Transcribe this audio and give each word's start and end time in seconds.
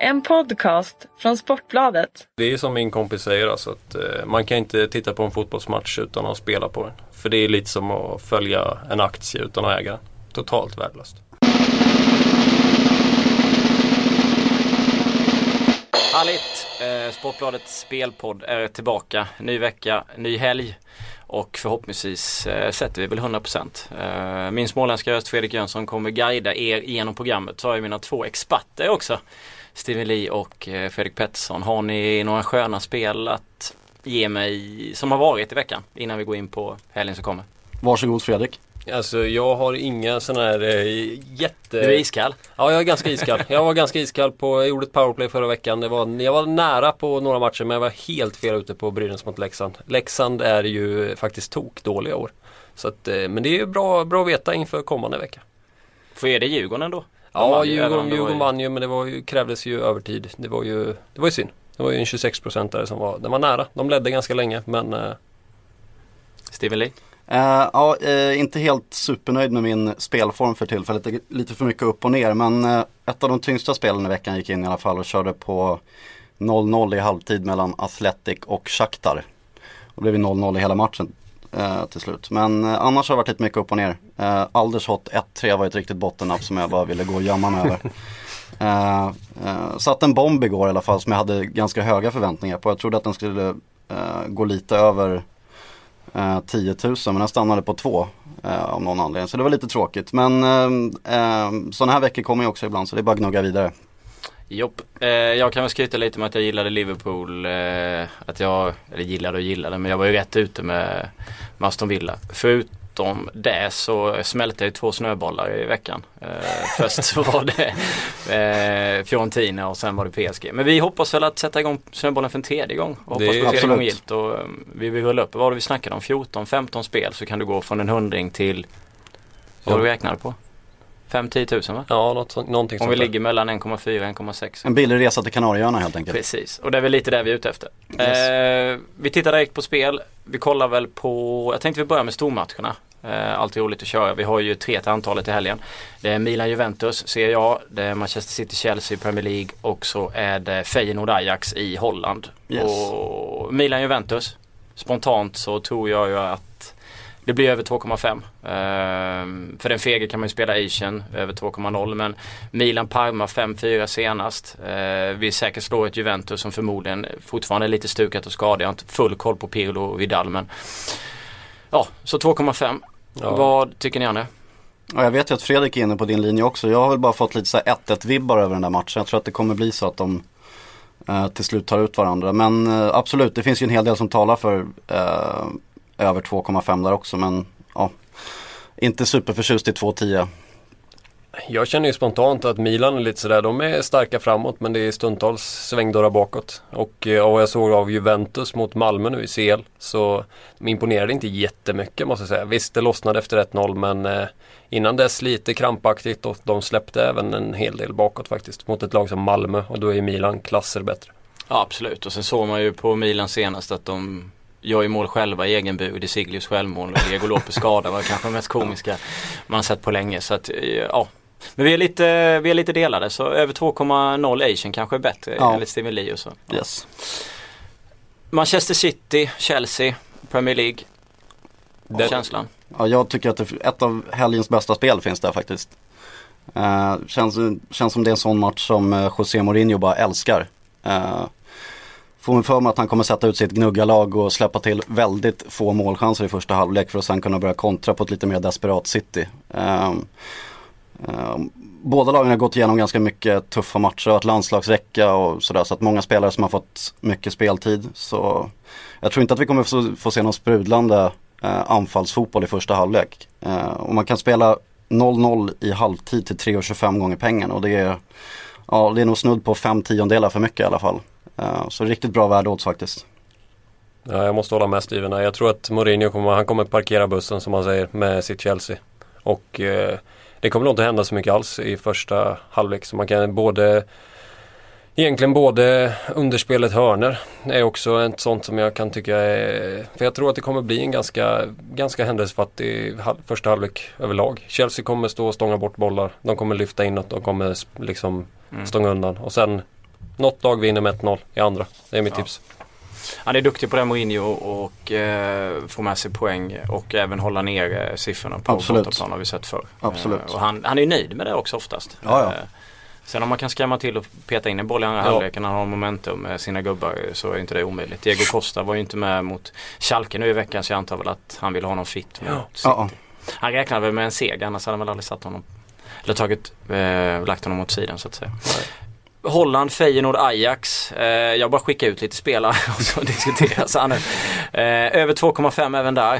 En 0.00 0.22
podcast 0.22 1.06
från 1.18 1.36
Sportbladet. 1.36 2.28
Det 2.36 2.52
är 2.52 2.56
som 2.56 2.74
min 2.74 2.90
kompis 2.90 3.22
säger 3.22 3.48
alltså 3.48 3.70
att 3.70 3.94
eh, 3.94 4.26
man 4.26 4.46
kan 4.46 4.58
inte 4.58 4.88
titta 4.88 5.12
på 5.12 5.22
en 5.22 5.30
fotbollsmatch 5.30 5.98
utan 5.98 6.26
att 6.26 6.36
spela 6.36 6.68
på 6.68 6.82
den. 6.84 6.92
För 7.12 7.28
det 7.28 7.36
är 7.36 7.48
lite 7.48 7.70
som 7.70 7.90
att 7.90 8.22
följa 8.22 8.78
en 8.90 9.00
aktie 9.00 9.42
utan 9.42 9.64
att 9.64 9.80
äga 9.80 9.90
den. 9.90 10.00
Totalt 10.32 10.78
värdelöst. 10.78 11.16
Härligt! 16.14 16.66
Eh, 16.80 17.12
Sportbladets 17.12 17.80
spelpodd 17.80 18.42
är 18.42 18.68
tillbaka. 18.68 19.28
Ny 19.38 19.58
vecka, 19.58 20.04
ny 20.16 20.36
helg. 20.36 20.78
Och 21.26 21.58
förhoppningsvis 21.58 22.46
eh, 22.46 22.70
sätter 22.70 23.02
vi 23.02 23.06
väl 23.06 23.18
100%. 23.18 24.46
Eh, 24.46 24.50
min 24.50 24.68
småländska 24.68 25.12
röst 25.12 25.28
Fredrik 25.28 25.54
Jönsson 25.54 25.86
kommer 25.86 26.10
guida 26.10 26.54
er 26.54 26.80
genom 26.80 27.14
programmet. 27.14 27.60
Så 27.60 27.68
har 27.68 27.74
jag 27.74 27.82
mina 27.82 27.98
två 27.98 28.24
experter 28.24 28.88
också. 28.88 29.18
Steven 29.76 30.08
Lee 30.08 30.30
och 30.30 30.68
eh, 30.68 30.90
Fredrik 30.90 31.14
Pettersson. 31.14 31.62
Har 31.62 31.82
ni 31.82 32.24
några 32.24 32.42
sköna 32.42 32.80
spel 32.80 33.28
att 33.28 33.76
ge 34.04 34.28
mig 34.28 34.90
som 34.94 35.10
har 35.10 35.18
varit 35.18 35.52
i 35.52 35.54
veckan 35.54 35.82
innan 35.94 36.18
vi 36.18 36.24
går 36.24 36.36
in 36.36 36.48
på 36.48 36.76
helgen 36.90 37.14
som 37.14 37.24
kommer? 37.24 37.44
Varsågod 37.80 38.22
Fredrik. 38.22 38.60
Alltså 38.92 39.26
jag 39.26 39.56
har 39.56 39.74
inga 39.74 40.20
sådana 40.20 40.46
här 40.46 40.62
eh, 40.62 41.18
jätte... 41.40 41.80
Du 41.80 41.94
är 41.94 41.98
iskall? 41.98 42.34
Ja, 42.56 42.70
jag 42.70 42.80
är 42.80 42.84
ganska 42.84 43.10
iskall. 43.10 43.42
Jag 43.48 43.64
var 43.64 43.74
ganska 43.74 43.98
iskall 43.98 44.32
på, 44.32 44.60
jag 44.60 44.68
gjorde 44.68 44.86
ett 44.86 44.92
powerplay 44.92 45.28
förra 45.28 45.46
veckan. 45.46 45.80
Det 45.80 45.88
var, 45.88 46.22
jag 46.22 46.32
var 46.32 46.46
nära 46.46 46.92
på 46.92 47.20
några 47.20 47.38
matcher 47.38 47.64
men 47.64 47.74
jag 47.74 47.80
var 47.80 48.08
helt 48.08 48.36
fel 48.36 48.54
ute 48.54 48.74
på 48.74 48.90
Brynäs 48.90 49.24
mot 49.24 49.38
Leksand. 49.38 49.78
Leksand 49.86 50.42
är 50.42 50.64
ju 50.64 51.16
faktiskt 51.16 51.52
tok 51.52 51.82
dåliga 51.82 52.16
år. 52.16 52.32
Så 52.74 52.88
att, 52.88 53.08
eh, 53.08 53.28
men 53.28 53.42
det 53.42 53.48
är 53.48 53.58
ju 53.58 53.66
bra, 53.66 54.04
bra 54.04 54.22
att 54.22 54.28
veta 54.28 54.54
inför 54.54 54.82
kommande 54.82 55.18
vecka. 55.18 55.40
Får 56.14 56.28
är 56.28 56.40
det 56.40 56.46
Djurgården 56.46 56.90
då? 56.90 57.04
Ja, 57.36 57.64
Djurgården, 57.64 58.08
Djurgården 58.08 58.38
vann 58.38 58.60
ju 58.60 58.68
men 58.68 58.80
det 58.80 58.86
var 58.86 59.04
ju, 59.04 59.22
krävdes 59.22 59.66
ju 59.66 59.80
övertid. 59.80 60.28
Det 60.36 60.48
var 60.48 60.62
ju, 60.62 60.84
det 60.84 61.20
var 61.20 61.26
ju 61.26 61.30
synd. 61.30 61.50
Det 61.76 61.82
var 61.82 61.90
ju 61.90 61.98
en 61.98 62.06
26 62.06 62.40
procentare 62.40 62.86
som 62.86 62.98
var, 62.98 63.18
den 63.18 63.30
var 63.30 63.38
nära. 63.38 63.66
De 63.72 63.90
ledde 63.90 64.10
ganska 64.10 64.34
länge 64.34 64.62
men 64.64 64.94
uh... 64.94 65.12
Steven 66.50 66.78
Lee? 66.78 66.90
Uh, 67.32 67.70
ja, 67.72 67.96
uh, 68.06 68.38
inte 68.38 68.58
helt 68.58 68.94
supernöjd 68.94 69.52
med 69.52 69.62
min 69.62 69.94
spelform 69.98 70.54
för 70.54 70.66
tillfället. 70.66 71.04
Det 71.04 71.10
är 71.10 71.20
lite 71.28 71.54
för 71.54 71.64
mycket 71.64 71.82
upp 71.82 72.04
och 72.04 72.10
ner. 72.10 72.34
Men 72.34 72.64
uh, 72.64 72.84
ett 73.06 73.22
av 73.22 73.28
de 73.30 73.40
tyngsta 73.40 73.74
spelen 73.74 74.06
i 74.06 74.08
veckan 74.08 74.36
gick 74.36 74.50
in 74.50 74.64
i 74.64 74.66
alla 74.66 74.78
fall 74.78 74.98
och 74.98 75.04
körde 75.04 75.32
på 75.32 75.80
0-0 76.38 76.96
i 76.96 76.98
halvtid 76.98 77.44
mellan 77.44 77.74
Athletic 77.78 78.38
och 78.46 78.68
Shakhtar. 78.68 79.24
Och 79.94 80.04
det 80.04 80.10
blev 80.10 80.22
0-0 80.22 80.56
i 80.56 80.60
hela 80.60 80.74
matchen 80.74 81.12
till 81.90 82.00
slut. 82.00 82.30
Men 82.30 82.64
annars 82.64 83.08
har 83.08 83.16
det 83.16 83.16
varit 83.16 83.28
lite 83.28 83.42
mycket 83.42 83.58
upp 83.58 83.70
och 83.70 83.76
ner. 83.76 83.96
Uh, 84.20 84.46
Aldershot 84.52 85.08
1-3 85.34 85.58
var 85.58 85.66
ett 85.66 85.74
riktigt 85.74 85.96
bottennapp 85.96 86.42
som 86.42 86.56
jag 86.56 86.70
bara 86.70 86.84
ville 86.84 87.04
gå 87.04 87.14
och 87.14 87.22
gömma 87.22 87.50
mig 87.50 87.60
över. 87.60 87.80
Uh, 88.60 89.08
uh, 89.46 89.78
satt 89.78 90.02
en 90.02 90.14
bomb 90.14 90.44
igår 90.44 90.66
i 90.66 90.70
alla 90.70 90.80
fall 90.80 91.00
som 91.00 91.12
jag 91.12 91.18
hade 91.18 91.46
ganska 91.46 91.82
höga 91.82 92.10
förväntningar 92.10 92.58
på. 92.58 92.70
Jag 92.70 92.78
trodde 92.78 92.96
att 92.96 93.04
den 93.04 93.14
skulle 93.14 93.42
uh, 93.42 94.26
gå 94.26 94.44
lite 94.44 94.76
över 94.76 95.22
uh, 96.16 96.40
10 96.46 96.76
000 96.84 96.96
men 97.06 97.14
den 97.14 97.28
stannade 97.28 97.62
på 97.62 97.74
2 97.74 98.06
uh, 98.44 98.64
av 98.64 98.82
någon 98.82 99.00
anledning. 99.00 99.28
Så 99.28 99.36
det 99.36 99.42
var 99.42 99.50
lite 99.50 99.66
tråkigt. 99.66 100.12
Men 100.12 100.44
uh, 100.44 101.70
sådana 101.70 101.92
här 101.92 102.00
veckor 102.00 102.22
kommer 102.22 102.44
ju 102.44 102.48
också 102.48 102.66
ibland 102.66 102.88
så 102.88 102.96
det 102.96 103.00
är 103.00 103.02
bara 103.02 103.12
att 103.12 103.18
gnugga 103.18 103.42
vidare. 103.42 103.72
Jopp. 104.48 104.82
Eh, 105.00 105.08
jag 105.08 105.52
kan 105.52 105.62
väl 105.62 105.70
skryta 105.70 105.96
lite 105.96 106.18
med 106.18 106.26
att 106.26 106.34
jag 106.34 106.44
gillade 106.44 106.70
Liverpool. 106.70 107.46
Eh, 107.46 108.02
att 108.26 108.40
jag, 108.40 108.74
eller 108.92 109.02
gillade 109.02 109.38
och 109.38 109.42
gillade, 109.42 109.78
men 109.78 109.90
jag 109.90 109.98
var 109.98 110.04
ju 110.04 110.12
rätt 110.12 110.36
ute 110.36 110.62
med, 110.62 111.08
med 111.58 111.68
Aston 111.68 111.88
Villa. 111.88 112.18
Förut 112.32 112.70
förutom 112.96 113.30
det 113.34 113.72
så 113.72 114.16
smälte 114.22 114.64
jag 114.64 114.74
två 114.74 114.92
snöbollar 114.92 115.60
i 115.60 115.64
veckan. 115.64 116.02
Eh, 116.20 116.28
först 116.78 117.04
så 117.04 117.22
var 117.32 117.44
det 117.44 117.74
eh, 118.34 119.04
Fiorentina 119.04 119.68
och 119.68 119.76
sen 119.76 119.96
var 119.96 120.04
det 120.04 120.30
PSG. 120.30 120.50
Men 120.52 120.64
vi 120.64 120.78
hoppas 120.78 121.14
väl 121.14 121.24
att 121.24 121.38
sätta 121.38 121.60
igång 121.60 121.82
snöbollen 121.92 122.30
för 122.30 122.38
en 122.38 122.42
tredje 122.42 122.76
gång. 122.76 122.96
Och 123.04 123.20
hoppas 123.20 123.26
på 123.26 123.50
tredje 123.50 123.68
gång 123.68 123.82
gilt. 123.82 124.10
Och, 124.10 124.40
um, 124.40 124.64
vi 124.74 124.88
vill 124.88 125.04
rulla 125.04 125.22
upp, 125.22 125.34
vad 125.34 125.44
var 125.44 125.50
det 125.50 125.54
vi 125.54 125.60
snackade 125.60 125.94
om? 125.94 126.00
14-15 126.00 126.82
spel 126.82 127.12
så 127.14 127.26
kan 127.26 127.38
du 127.38 127.44
gå 127.44 127.60
från 127.60 127.80
en 127.80 127.88
hundring 127.88 128.30
till, 128.30 128.66
vad 129.64 129.74
ja. 129.74 129.78
du 129.78 129.84
räknade 129.84 130.16
på? 130.16 130.34
5-10 131.10 131.70
000 131.70 131.76
va? 131.78 131.84
Ja, 131.88 132.12
något, 132.12 132.36
någonting 132.48 132.80
Om 132.80 132.88
vi 132.88 132.96
ligger 132.96 133.20
mellan 133.20 133.50
1,4 133.50 134.10
och 134.10 134.20
1,6. 134.20 134.66
En 134.66 134.74
billig 134.74 135.00
resa 135.00 135.22
till 135.22 135.32
Kanarieöarna 135.32 135.78
helt 135.78 135.96
enkelt. 135.96 136.16
Precis, 136.16 136.58
och 136.58 136.70
det 136.70 136.78
är 136.78 136.82
väl 136.82 136.92
lite 136.92 137.10
det 137.10 137.22
vi 137.22 137.30
är 137.30 137.34
ute 137.34 137.48
efter. 137.48 137.68
Yes. 137.98 138.18
Eh, 138.18 138.78
vi 139.00 139.10
tittar 139.10 139.32
direkt 139.32 139.54
på 139.54 139.62
spel. 139.62 140.00
Vi 140.24 140.38
kollar 140.38 140.68
väl 140.68 140.86
på, 140.86 141.50
jag 141.54 141.60
tänkte 141.60 141.80
vi 141.80 141.86
börjar 141.86 142.04
med 142.04 142.14
stormatcherna. 142.14 142.76
Eh, 143.02 143.40
alltid 143.40 143.62
roligt 143.62 143.82
att 143.82 143.88
köra. 143.88 144.14
Vi 144.14 144.22
har 144.22 144.40
ju 144.40 144.54
tre 144.54 144.80
till 144.80 144.88
antalet 144.88 145.28
i 145.28 145.30
helgen. 145.30 145.58
Det 146.00 146.10
är 146.10 146.18
Milan-Juventus, 146.18 147.08
ser 147.08 147.28
jag. 147.28 147.58
Det 147.68 147.82
är 147.82 147.94
Manchester 147.94 148.32
City-Chelsea 148.32 148.98
i 148.98 149.00
Premier 149.00 149.24
League 149.24 149.48
och 149.60 149.86
så 149.86 150.10
är 150.14 150.38
det 150.38 150.62
Feyenoord-Ajax 150.62 151.56
i 151.56 151.76
Holland. 151.76 152.28
Yes. 152.48 152.64
Och 152.64 153.54
Milan-Juventus, 153.54 154.36
spontant 154.74 155.36
så 155.36 155.60
tror 155.60 155.90
jag 155.90 156.08
ju 156.08 156.18
att 156.18 156.74
det 157.26 157.32
blir 157.32 157.48
över 157.48 157.62
2,5. 157.62 158.16
Uh, 158.16 159.58
för 159.58 159.68
den 159.68 159.78
fege 159.78 160.06
kan 160.06 160.20
man 160.20 160.24
ju 160.24 160.30
spela 160.30 160.52
Asian 160.52 161.04
över 161.14 161.32
2,0 161.32 161.94
men 161.94 162.14
Milan-Parma 162.50 163.26
5-4 163.26 163.86
senast. 163.86 164.56
Uh, 164.60 165.18
vi 165.18 165.32
säkert 165.32 165.62
slår 165.62 165.86
ett 165.86 165.96
Juventus 165.96 166.40
som 166.40 166.52
förmodligen 166.52 167.06
fortfarande 167.26 167.66
är 167.66 167.68
lite 167.68 167.88
stukat 167.88 168.26
och 168.26 168.32
skadat. 168.32 168.60
Jag 168.60 168.66
har 168.66 168.72
inte 168.72 168.84
full 168.84 169.14
koll 169.14 169.36
på 169.36 169.48
Pirlo 169.48 169.82
och 169.84 170.00
Vidal 170.00 170.28
men 170.28 170.48
Ja, 171.70 171.86
så 172.04 172.18
2,5. 172.18 172.80
Ja. 173.14 173.36
Vad 173.36 173.78
tycker 173.78 174.00
ni 174.00 174.06
Anne? 174.06 174.26
Ja, 174.94 175.04
jag 175.04 175.10
vet 175.10 175.30
ju 175.30 175.34
att 175.34 175.42
Fredrik 175.42 175.76
är 175.76 175.80
inne 175.80 175.96
på 175.96 176.04
din 176.04 176.22
linje 176.22 176.42
också. 176.42 176.68
Jag 176.68 176.80
har 176.80 176.88
väl 176.88 176.98
bara 176.98 177.12
fått 177.12 177.34
lite 177.34 177.48
så 177.48 177.58
1-1 177.58 178.06
vibbar 178.06 178.38
över 178.38 178.54
den 178.54 178.62
där 178.62 178.70
matchen. 178.70 179.00
Jag 179.00 179.06
tror 179.06 179.18
att 179.18 179.24
det 179.24 179.30
kommer 179.30 179.54
bli 179.54 179.72
så 179.72 179.86
att 179.86 179.96
de 179.96 180.22
eh, 181.08 181.28
till 181.28 181.44
slut 181.44 181.66
tar 181.66 181.78
ut 181.78 181.96
varandra. 181.98 182.32
Men 182.32 182.66
eh, 182.66 182.94
absolut, 182.94 183.34
det 183.34 183.42
finns 183.42 183.62
ju 183.62 183.64
en 183.64 183.70
hel 183.70 183.84
del 183.84 183.96
som 183.96 184.08
talar 184.08 184.36
för 184.36 184.66
eh, 184.86 185.46
över 185.98 186.20
2,5 186.20 186.84
där 186.84 186.92
också. 186.92 187.16
Men 187.16 187.46
ja, 187.74 187.90
inte 188.76 189.06
superförtjust 189.06 189.68
i 189.68 189.72
2,10. 189.72 190.28
Jag 191.48 191.68
känner 191.68 191.88
ju 191.88 191.92
spontant 191.92 192.44
att 192.44 192.58
Milan 192.58 192.96
är 192.96 193.00
lite 193.00 193.20
sådär, 193.20 193.42
de 193.42 193.60
är 193.60 193.82
starka 193.82 194.20
framåt 194.20 194.60
men 194.60 194.72
det 194.72 194.80
är 194.80 194.92
stundtals 194.92 195.42
svängdörrar 195.42 196.10
bakåt. 196.10 196.62
Och 196.70 197.06
eh, 197.06 197.32
vad 197.32 197.42
jag 197.42 197.48
såg 197.48 197.72
av 197.72 197.90
Juventus 197.90 198.54
mot 198.54 198.74
Malmö 198.74 199.10
nu 199.10 199.22
i 199.22 199.26
CL 199.26 199.62
så 199.78 200.24
de 200.58 200.68
imponerade 200.68 201.12
inte 201.12 201.28
jättemycket 201.28 202.06
måste 202.06 202.22
jag 202.22 202.28
säga. 202.28 202.44
Visst 202.44 202.74
det 202.74 202.80
lossnade 202.80 203.18
efter 203.18 203.44
1-0 203.44 203.74
men 203.74 204.06
eh, 204.06 204.28
innan 204.70 204.96
dess 204.96 205.22
lite 205.22 205.54
krampaktigt 205.54 206.26
och 206.26 206.36
de 206.42 206.62
släppte 206.62 207.04
även 207.04 207.34
en 207.34 207.54
hel 207.54 207.76
del 207.76 207.92
bakåt 207.92 208.28
faktiskt 208.28 208.68
mot 208.68 208.82
ett 208.82 208.94
lag 208.94 209.08
som 209.08 209.20
Malmö 209.20 209.64
och 209.68 209.80
då 209.80 209.94
är 209.94 210.02
Milan 210.02 210.40
klasser 210.40 210.80
bättre. 210.80 211.12
Ja 211.48 211.62
absolut 211.62 212.06
och 212.06 212.12
sen 212.12 212.22
såg 212.22 212.48
man 212.48 212.62
ju 212.62 212.72
på 212.72 212.96
Milan 212.96 213.28
senast 213.28 213.72
att 213.72 213.84
de 213.84 214.30
gör 214.66 214.82
ju 214.82 214.88
mål 214.88 215.08
själva 215.08 215.46
i 215.46 215.54
egen 215.54 215.76
bur. 215.76 215.98
Det 215.98 216.06
är 216.06 216.08
Siglius 216.08 216.46
självmål 216.46 216.92
och 216.92 216.98
Diego 217.08 217.26
Lopez 217.26 217.54
skada 217.54 217.90
var 217.90 218.02
kanske 218.02 218.28
det 218.28 218.32
mest 218.32 218.48
komiska 218.48 218.96
man 219.46 219.62
sett 219.62 219.82
på 219.82 219.90
länge. 219.90 220.20
Så 220.20 220.34
att 220.34 220.50
eh, 220.50 220.56
ja, 220.74 221.08
men 221.54 221.66
vi 221.66 221.72
är 221.72 221.78
lite, 221.78 222.40
vi 222.40 222.50
är 222.50 222.54
lite 222.54 222.72
delade 222.72 223.10
så 223.10 223.28
över 223.28 223.52
2,0 223.52 224.52
Asian 224.52 224.72
kanske 224.72 224.96
är 224.96 225.00
bättre 225.00 225.36
ja. 225.38 225.54
enligt 225.54 225.68
Steven 225.68 225.94
Lee 225.94 226.12
och 226.12 226.18
så. 226.18 226.32
Yes. 226.52 226.86
Manchester 228.30 228.74
City, 228.74 229.30
Chelsea, 229.38 229.94
Premier 230.30 230.54
League. 230.54 230.78
Det, 231.88 232.08
känslan? 232.08 232.48
Ja, 232.78 232.86
jag 232.86 233.08
tycker 233.08 233.30
att 233.30 233.36
det, 233.36 233.52
ett 233.60 233.82
av 233.82 234.02
helgens 234.12 234.48
bästa 234.48 234.74
spel 234.74 235.00
finns 235.00 235.20
där 235.20 235.32
faktiskt. 235.32 235.68
Uh, 236.56 236.96
känns, 237.06 237.36
känns 237.70 237.92
som 237.92 238.04
det 238.04 238.08
är 238.08 238.12
en 238.12 238.16
sån 238.16 238.38
match 238.38 238.66
som 238.66 238.92
uh, 238.92 239.12
José 239.18 239.42
Mourinho 239.42 239.78
bara 239.78 239.94
älskar. 239.94 240.48
Uh, 240.86 241.26
får 242.26 242.34
man 242.34 242.42
för 242.42 242.60
mig 242.60 242.70
att 242.70 242.78
han 242.78 242.88
kommer 242.88 243.04
sätta 243.04 243.26
ut 243.26 243.36
sitt 243.36 243.50
gnuggalag 243.50 244.16
och 244.16 244.32
släppa 244.32 244.58
till 244.58 244.82
väldigt 244.86 245.44
få 245.48 245.72
målchanser 245.72 246.24
i 246.24 246.28
första 246.28 246.54
halvlek 246.54 246.90
för 246.90 246.98
att 246.98 247.04
sen 247.04 247.20
kunna 247.20 247.38
börja 247.38 247.54
kontra 247.54 247.94
på 247.94 248.04
ett 248.04 248.10
lite 248.10 248.26
mer 248.26 248.40
desperat 248.40 248.86
City. 248.86 249.28
Um, 249.48 250.06
um, 251.06 251.50
båda 251.82 252.12
lagen 252.12 252.30
har 252.30 252.36
gått 252.36 252.56
igenom 252.56 252.76
ganska 252.76 253.00
mycket 253.00 253.50
tuffa 253.50 253.78
matcher 253.78 254.10
och 254.10 254.16
ett 254.16 254.24
landslagsvecka 254.24 255.14
och 255.14 255.42
sådär 255.42 255.64
så 255.64 255.74
att 255.74 255.80
många 255.80 256.02
spelare 256.02 256.30
som 256.30 256.42
har 256.42 256.50
fått 256.50 256.94
mycket 257.00 257.32
speltid. 257.32 257.88
Så 257.94 258.50
jag 259.00 259.12
tror 259.12 259.22
inte 259.22 259.34
att 259.34 259.40
vi 259.40 259.46
kommer 259.46 259.62
få, 259.62 259.96
få 259.96 260.10
se 260.10 260.22
någon 260.22 260.32
sprudlande 260.32 261.12
eh, 261.42 261.70
anfallsfotboll 261.70 262.44
i 262.44 262.46
första 262.46 262.74
halvlek. 262.74 263.28
Eh, 263.40 263.66
och 263.66 263.94
man 263.94 264.04
kan 264.04 264.16
spela 264.16 264.56
0-0 264.88 265.54
i 265.60 265.72
halvtid 265.72 266.26
till 266.26 266.36
3,25 266.36 266.98
gånger 266.98 267.16
pengarna 267.16 267.54
och 267.54 267.60
det 267.60 267.70
är, 267.70 267.96
ja, 268.70 268.92
det 268.94 269.00
är 269.00 269.04
nog 269.04 269.18
snudd 269.18 269.44
på 269.44 269.54
5 269.54 269.82
tiondelar 269.82 270.30
för 270.30 270.40
mycket 270.40 270.60
i 270.60 270.64
alla 270.64 270.78
fall. 270.78 271.00
Eh, 271.36 271.68
så 271.68 271.84
riktigt 271.84 272.10
bra 272.10 272.28
värdeodds 272.28 272.64
faktiskt. 272.64 273.06
Ja, 274.04 274.24
jag 274.24 274.34
måste 274.34 274.54
hålla 274.54 274.66
med 274.66 274.82
Steven 274.82 275.22
Jag 275.22 275.34
tror 275.34 275.50
att 275.50 275.70
Mourinho 275.70 276.10
kommer, 276.10 276.30
han 276.30 276.46
kommer 276.46 276.64
parkera 276.64 277.06
bussen 277.06 277.40
som 277.40 277.50
man 277.50 277.64
säger 277.64 277.88
med 277.90 278.24
sitt 278.24 278.40
Chelsea. 278.40 278.76
Och 279.22 279.60
eh, 279.60 279.98
det 280.40 280.50
kommer 280.50 280.64
nog 280.64 280.72
inte 280.72 280.82
hända 280.82 281.04
så 281.04 281.14
mycket 281.14 281.32
alls 281.32 281.58
i 281.58 281.76
första 281.76 282.38
halvlek. 282.50 282.84
Så 282.84 282.96
man 282.96 283.06
kan 283.06 283.34
både 283.34 283.84
Egentligen 284.98 285.32
både 285.32 285.94
underspelet 286.14 286.72
hörner 286.72 287.18
är 287.44 287.62
också 287.62 288.02
ett 288.02 288.20
sånt 288.20 288.44
som 288.44 288.58
jag 288.58 288.74
kan 288.74 288.90
tycka 288.90 289.16
är... 289.16 289.86
För 289.96 290.04
jag 290.04 290.14
tror 290.14 290.28
att 290.28 290.34
det 290.34 290.40
kommer 290.40 290.62
bli 290.62 290.80
en 290.80 290.90
ganska, 290.90 291.42
ganska 291.74 292.04
händelsefattig 292.04 292.94
första 293.26 293.50
halvlek 293.50 293.80
överlag. 293.98 294.44
Chelsea 294.48 294.84
kommer 294.84 295.08
stå 295.08 295.26
och 295.26 295.34
stånga 295.34 295.56
bort 295.56 295.76
bollar. 295.76 296.10
De 296.22 296.36
kommer 296.36 296.54
lyfta 296.54 296.84
inåt. 296.84 297.10
De 297.10 297.20
kommer 297.20 297.54
liksom 297.80 298.26
mm. 298.52 298.66
stånga 298.66 298.88
undan. 298.88 299.16
Och 299.16 299.32
sen 299.32 299.62
Något 300.16 300.44
lag 300.44 300.60
vinner 300.60 300.80
med 300.80 300.94
1-0 301.00 301.18
i 301.34 301.40
andra. 301.40 301.66
Det 301.90 301.98
är 301.98 302.02
mitt 302.02 302.12
Ja. 302.18 302.24
tips. 302.24 302.40
Han 303.18 303.36
är 303.36 303.40
duktig 303.40 303.70
på 303.70 303.76
det 303.76 303.84
Mourinho 303.84 304.32
och 304.32 304.92
eh, 304.92 305.66
få 305.68 305.82
med 305.82 305.98
sig 305.98 306.10
poäng 306.10 306.58
och 306.68 306.94
även 306.94 307.20
hålla 307.20 307.42
ner 307.42 307.88
eh, 307.90 307.96
siffrorna 307.96 308.38
på 308.38 308.52
Absolut. 308.52 308.84
bortaplan 308.84 309.10
har 309.10 309.18
vi 309.18 309.24
sett 309.24 309.46
förr. 309.46 309.66
Absolut. 309.80 310.20
Eh, 310.28 310.34
och 310.34 310.40
han, 310.40 310.64
han 310.64 310.78
är 310.78 310.82
ju 310.82 310.88
nöjd 310.88 311.16
med 311.16 311.26
det 311.26 311.34
också 311.34 311.56
oftast. 311.56 311.96
Ja, 312.02 312.22
ja. 312.22 312.26
Eh, 312.32 312.38
sen 313.04 313.22
om 313.22 313.28
man 313.28 313.38
kan 313.38 313.50
skrämma 313.50 313.78
till 313.78 313.96
och 313.96 314.06
peta 314.26 314.48
in 314.48 314.60
en 314.60 314.66
boll 314.66 314.82
i 314.82 314.86
andra 314.86 314.98
Ja. 315.04 315.10
halvleken 315.10 315.42
när 315.42 315.48
han 315.48 315.58
har 315.58 315.66
momentum 315.66 316.18
med 316.18 316.40
sina 316.40 316.62
gubbar 316.62 316.90
eh, 317.06 317.12
så 317.12 317.32
är 317.32 317.38
inte 317.38 317.54
det 317.54 317.64
omöjligt. 317.64 318.02
Diego 318.02 318.24
Costa 318.30 318.62
var 318.62 318.74
ju 318.74 318.80
inte 318.80 318.96
med 318.96 319.24
mot 319.24 319.52
Schalke 319.78 320.18
nu 320.18 320.26
i 320.28 320.32
veckan 320.32 320.62
så 320.64 320.72
jag 320.72 320.78
antar 320.78 320.96
väl 320.96 321.08
att 321.08 321.38
han 321.40 321.52
vill 321.52 321.64
ha 321.64 321.74
någon 321.74 321.86
fit 321.86 322.20
mot 322.20 322.38
City. 322.54 322.68
Ja, 322.68 322.88
Han 323.34 323.52
räknade 323.52 323.80
väl 323.86 323.92
med 323.92 324.04
en 324.04 324.12
seger 324.12 324.46
annars 324.46 324.66
hade 324.66 324.72
han 324.72 324.78
väl 324.80 324.88
aldrig 324.88 325.04
satt 325.04 325.24
honom 325.24 325.42
eller 326.04 326.14
tagit, 326.14 326.52
eh, 326.70 327.24
lagt 327.26 327.44
honom 327.44 327.60
åt 327.60 327.70
sidan 327.70 327.98
så 327.98 328.08
att 328.08 328.14
säga. 328.14 328.30
Holland, 329.28 329.72
Feyenoord, 329.72 330.16
Ajax. 330.18 330.92
Eh, 330.92 331.06
jag 331.34 331.50
bara 331.50 331.60
skickar 331.60 331.86
ut 331.86 332.00
lite 332.02 332.16
spelare 332.16 332.54
och 332.76 332.82
så 332.82 333.00
diskuteras 333.00 333.74
han 333.74 333.90
nu. 333.90 333.96
Eh, 334.52 334.96
över 335.02 335.12
2,5 335.14 335.78
även 335.78 335.94
där. 335.94 336.14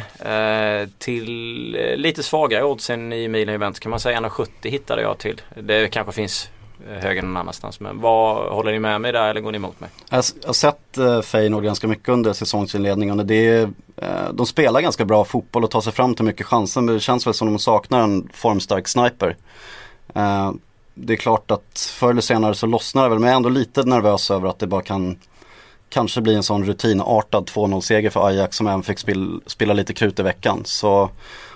Eh, 0.82 0.88
till 0.98 1.76
eh, 1.80 1.96
lite 1.96 2.22
svagare 2.22 2.64
oddsen 2.64 3.12
i 3.12 3.28
Milan 3.28 3.52
Juventus 3.52 3.80
kan 3.80 3.90
man 3.90 4.00
säga. 4.00 4.20
1,70 4.20 4.48
hittade 4.62 5.02
jag 5.02 5.18
till. 5.18 5.40
Det 5.54 5.88
kanske 5.88 6.12
finns 6.12 6.50
eh, 6.90 7.02
högre 7.02 7.22
någon 7.22 7.36
annanstans. 7.36 7.80
Men 7.80 8.00
vad, 8.00 8.52
håller 8.52 8.72
ni 8.72 8.78
med 8.78 9.00
mig 9.00 9.12
där 9.12 9.28
eller 9.30 9.40
går 9.40 9.52
ni 9.52 9.56
emot 9.56 9.80
mig? 9.80 9.90
Jag 10.10 10.16
har- 10.16 10.52
sett 10.52 10.98
eh, 10.98 11.20
Feyenoord 11.22 11.64
ganska 11.64 11.86
mycket 11.88 12.08
under 12.08 12.32
säsongsinledningen 12.32 13.26
det 13.26 13.48
är, 13.48 13.62
eh, 13.96 14.08
de 14.32 14.46
spelar 14.46 14.80
ganska 14.80 15.04
bra 15.04 15.24
fotboll 15.24 15.64
och 15.64 15.70
tar 15.70 15.80
sig 15.80 15.92
fram 15.92 16.14
till 16.14 16.24
mycket 16.24 16.46
chanser 16.46 16.80
men 16.80 16.94
det 16.94 17.00
känns 17.00 17.26
väl 17.26 17.34
som 17.34 17.48
de 17.48 17.58
saknar 17.58 18.00
en 18.02 18.28
formstark 18.32 18.88
sniper. 18.88 19.36
Eh, 20.14 20.52
det 20.98 21.12
är 21.12 21.16
klart 21.16 21.50
att 21.50 21.92
förr 21.98 22.10
eller 22.10 22.20
senare 22.20 22.54
så 22.54 22.66
lossnar 22.66 23.02
det 23.02 23.08
väl 23.08 23.18
men 23.18 23.26
jag 23.26 23.32
är 23.32 23.36
ändå 23.36 23.48
lite 23.48 23.82
nervös 23.82 24.30
över 24.30 24.48
att 24.48 24.58
det 24.58 24.66
bara 24.66 24.82
kan 24.82 25.16
kanske 25.88 26.20
bli 26.20 26.34
en 26.34 26.42
sån 26.42 26.64
rutinartad 26.64 27.44
2-0 27.44 27.80
seger 27.80 28.10
för 28.10 28.26
Ajax 28.26 28.56
som 28.56 28.66
även 28.66 28.82
fick 28.82 28.98
spill, 28.98 29.40
spela 29.46 29.74
lite 29.74 29.94
krut 29.94 30.18
i 30.18 30.22
veckan. 30.22 30.62
Så 30.64 31.10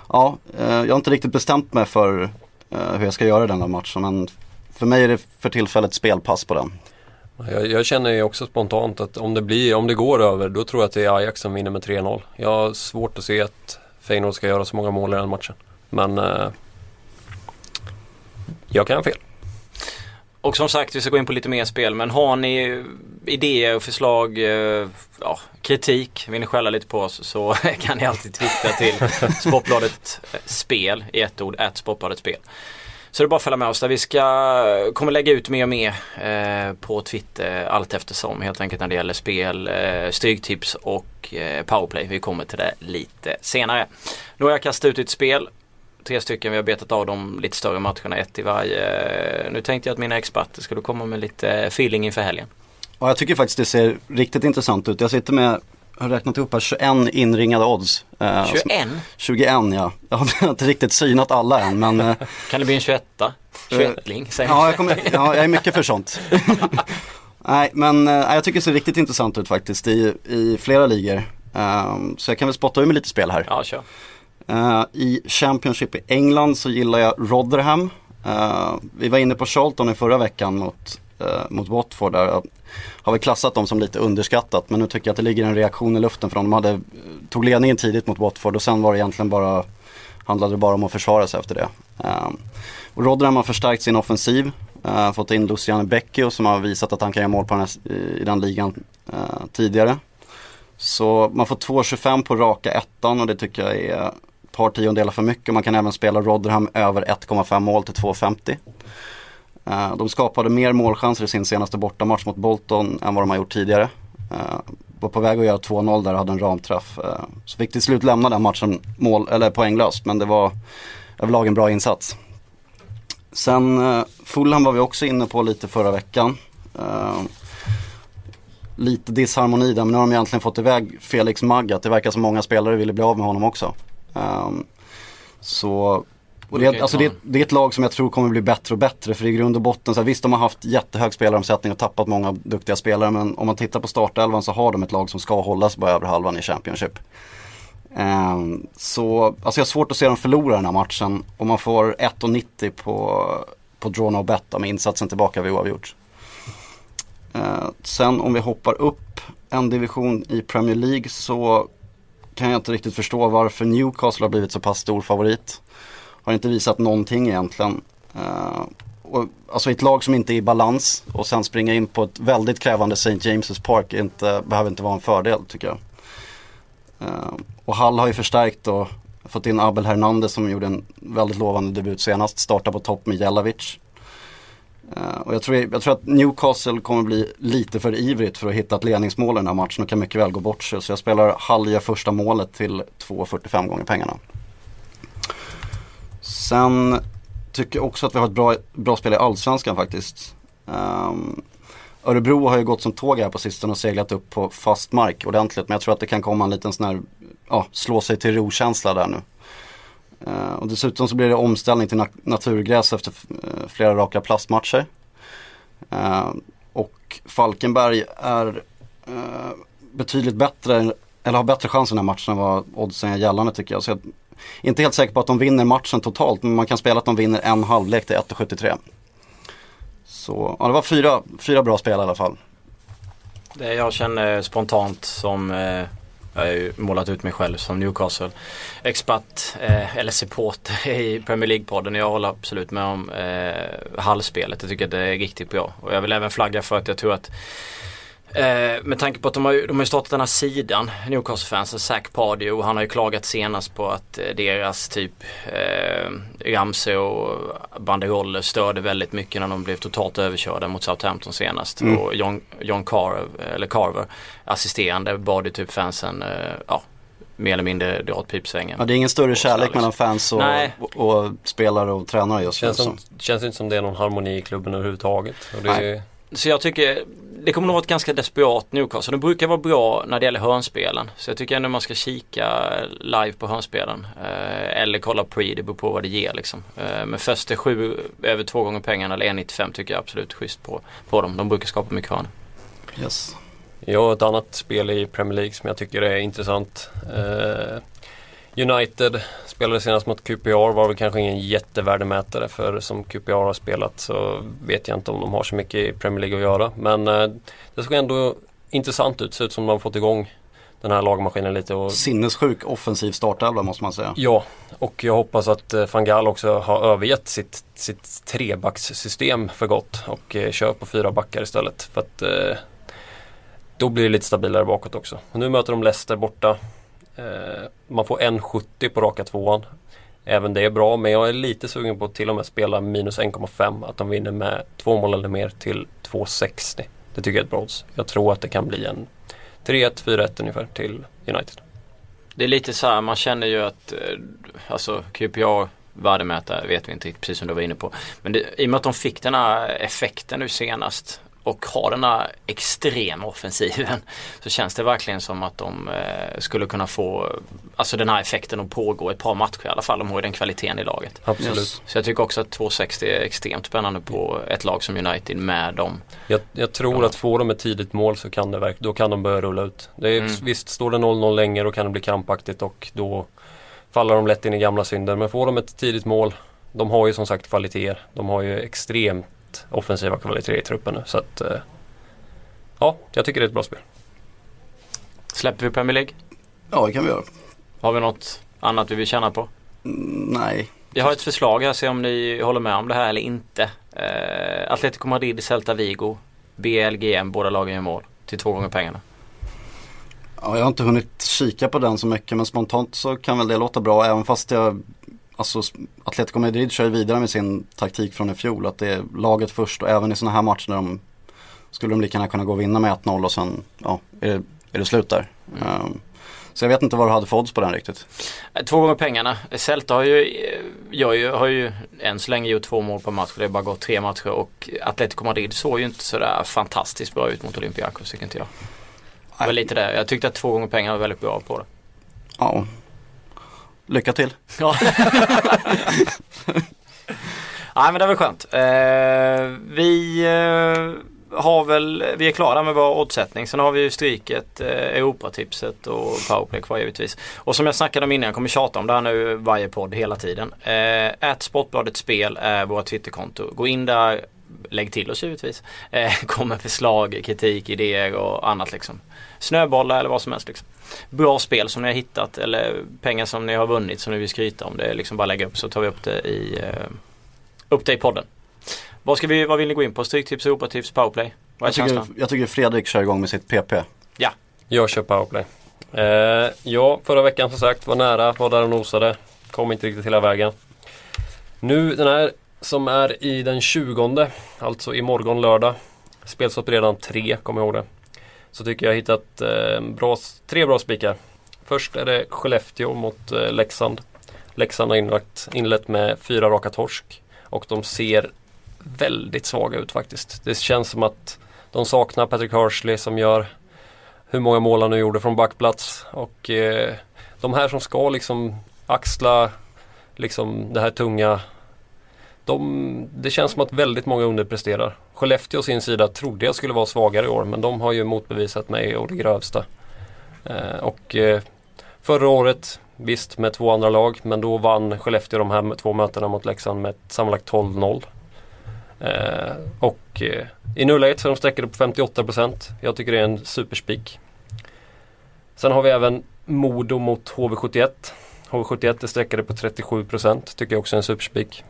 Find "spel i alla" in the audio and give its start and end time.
231.77-232.15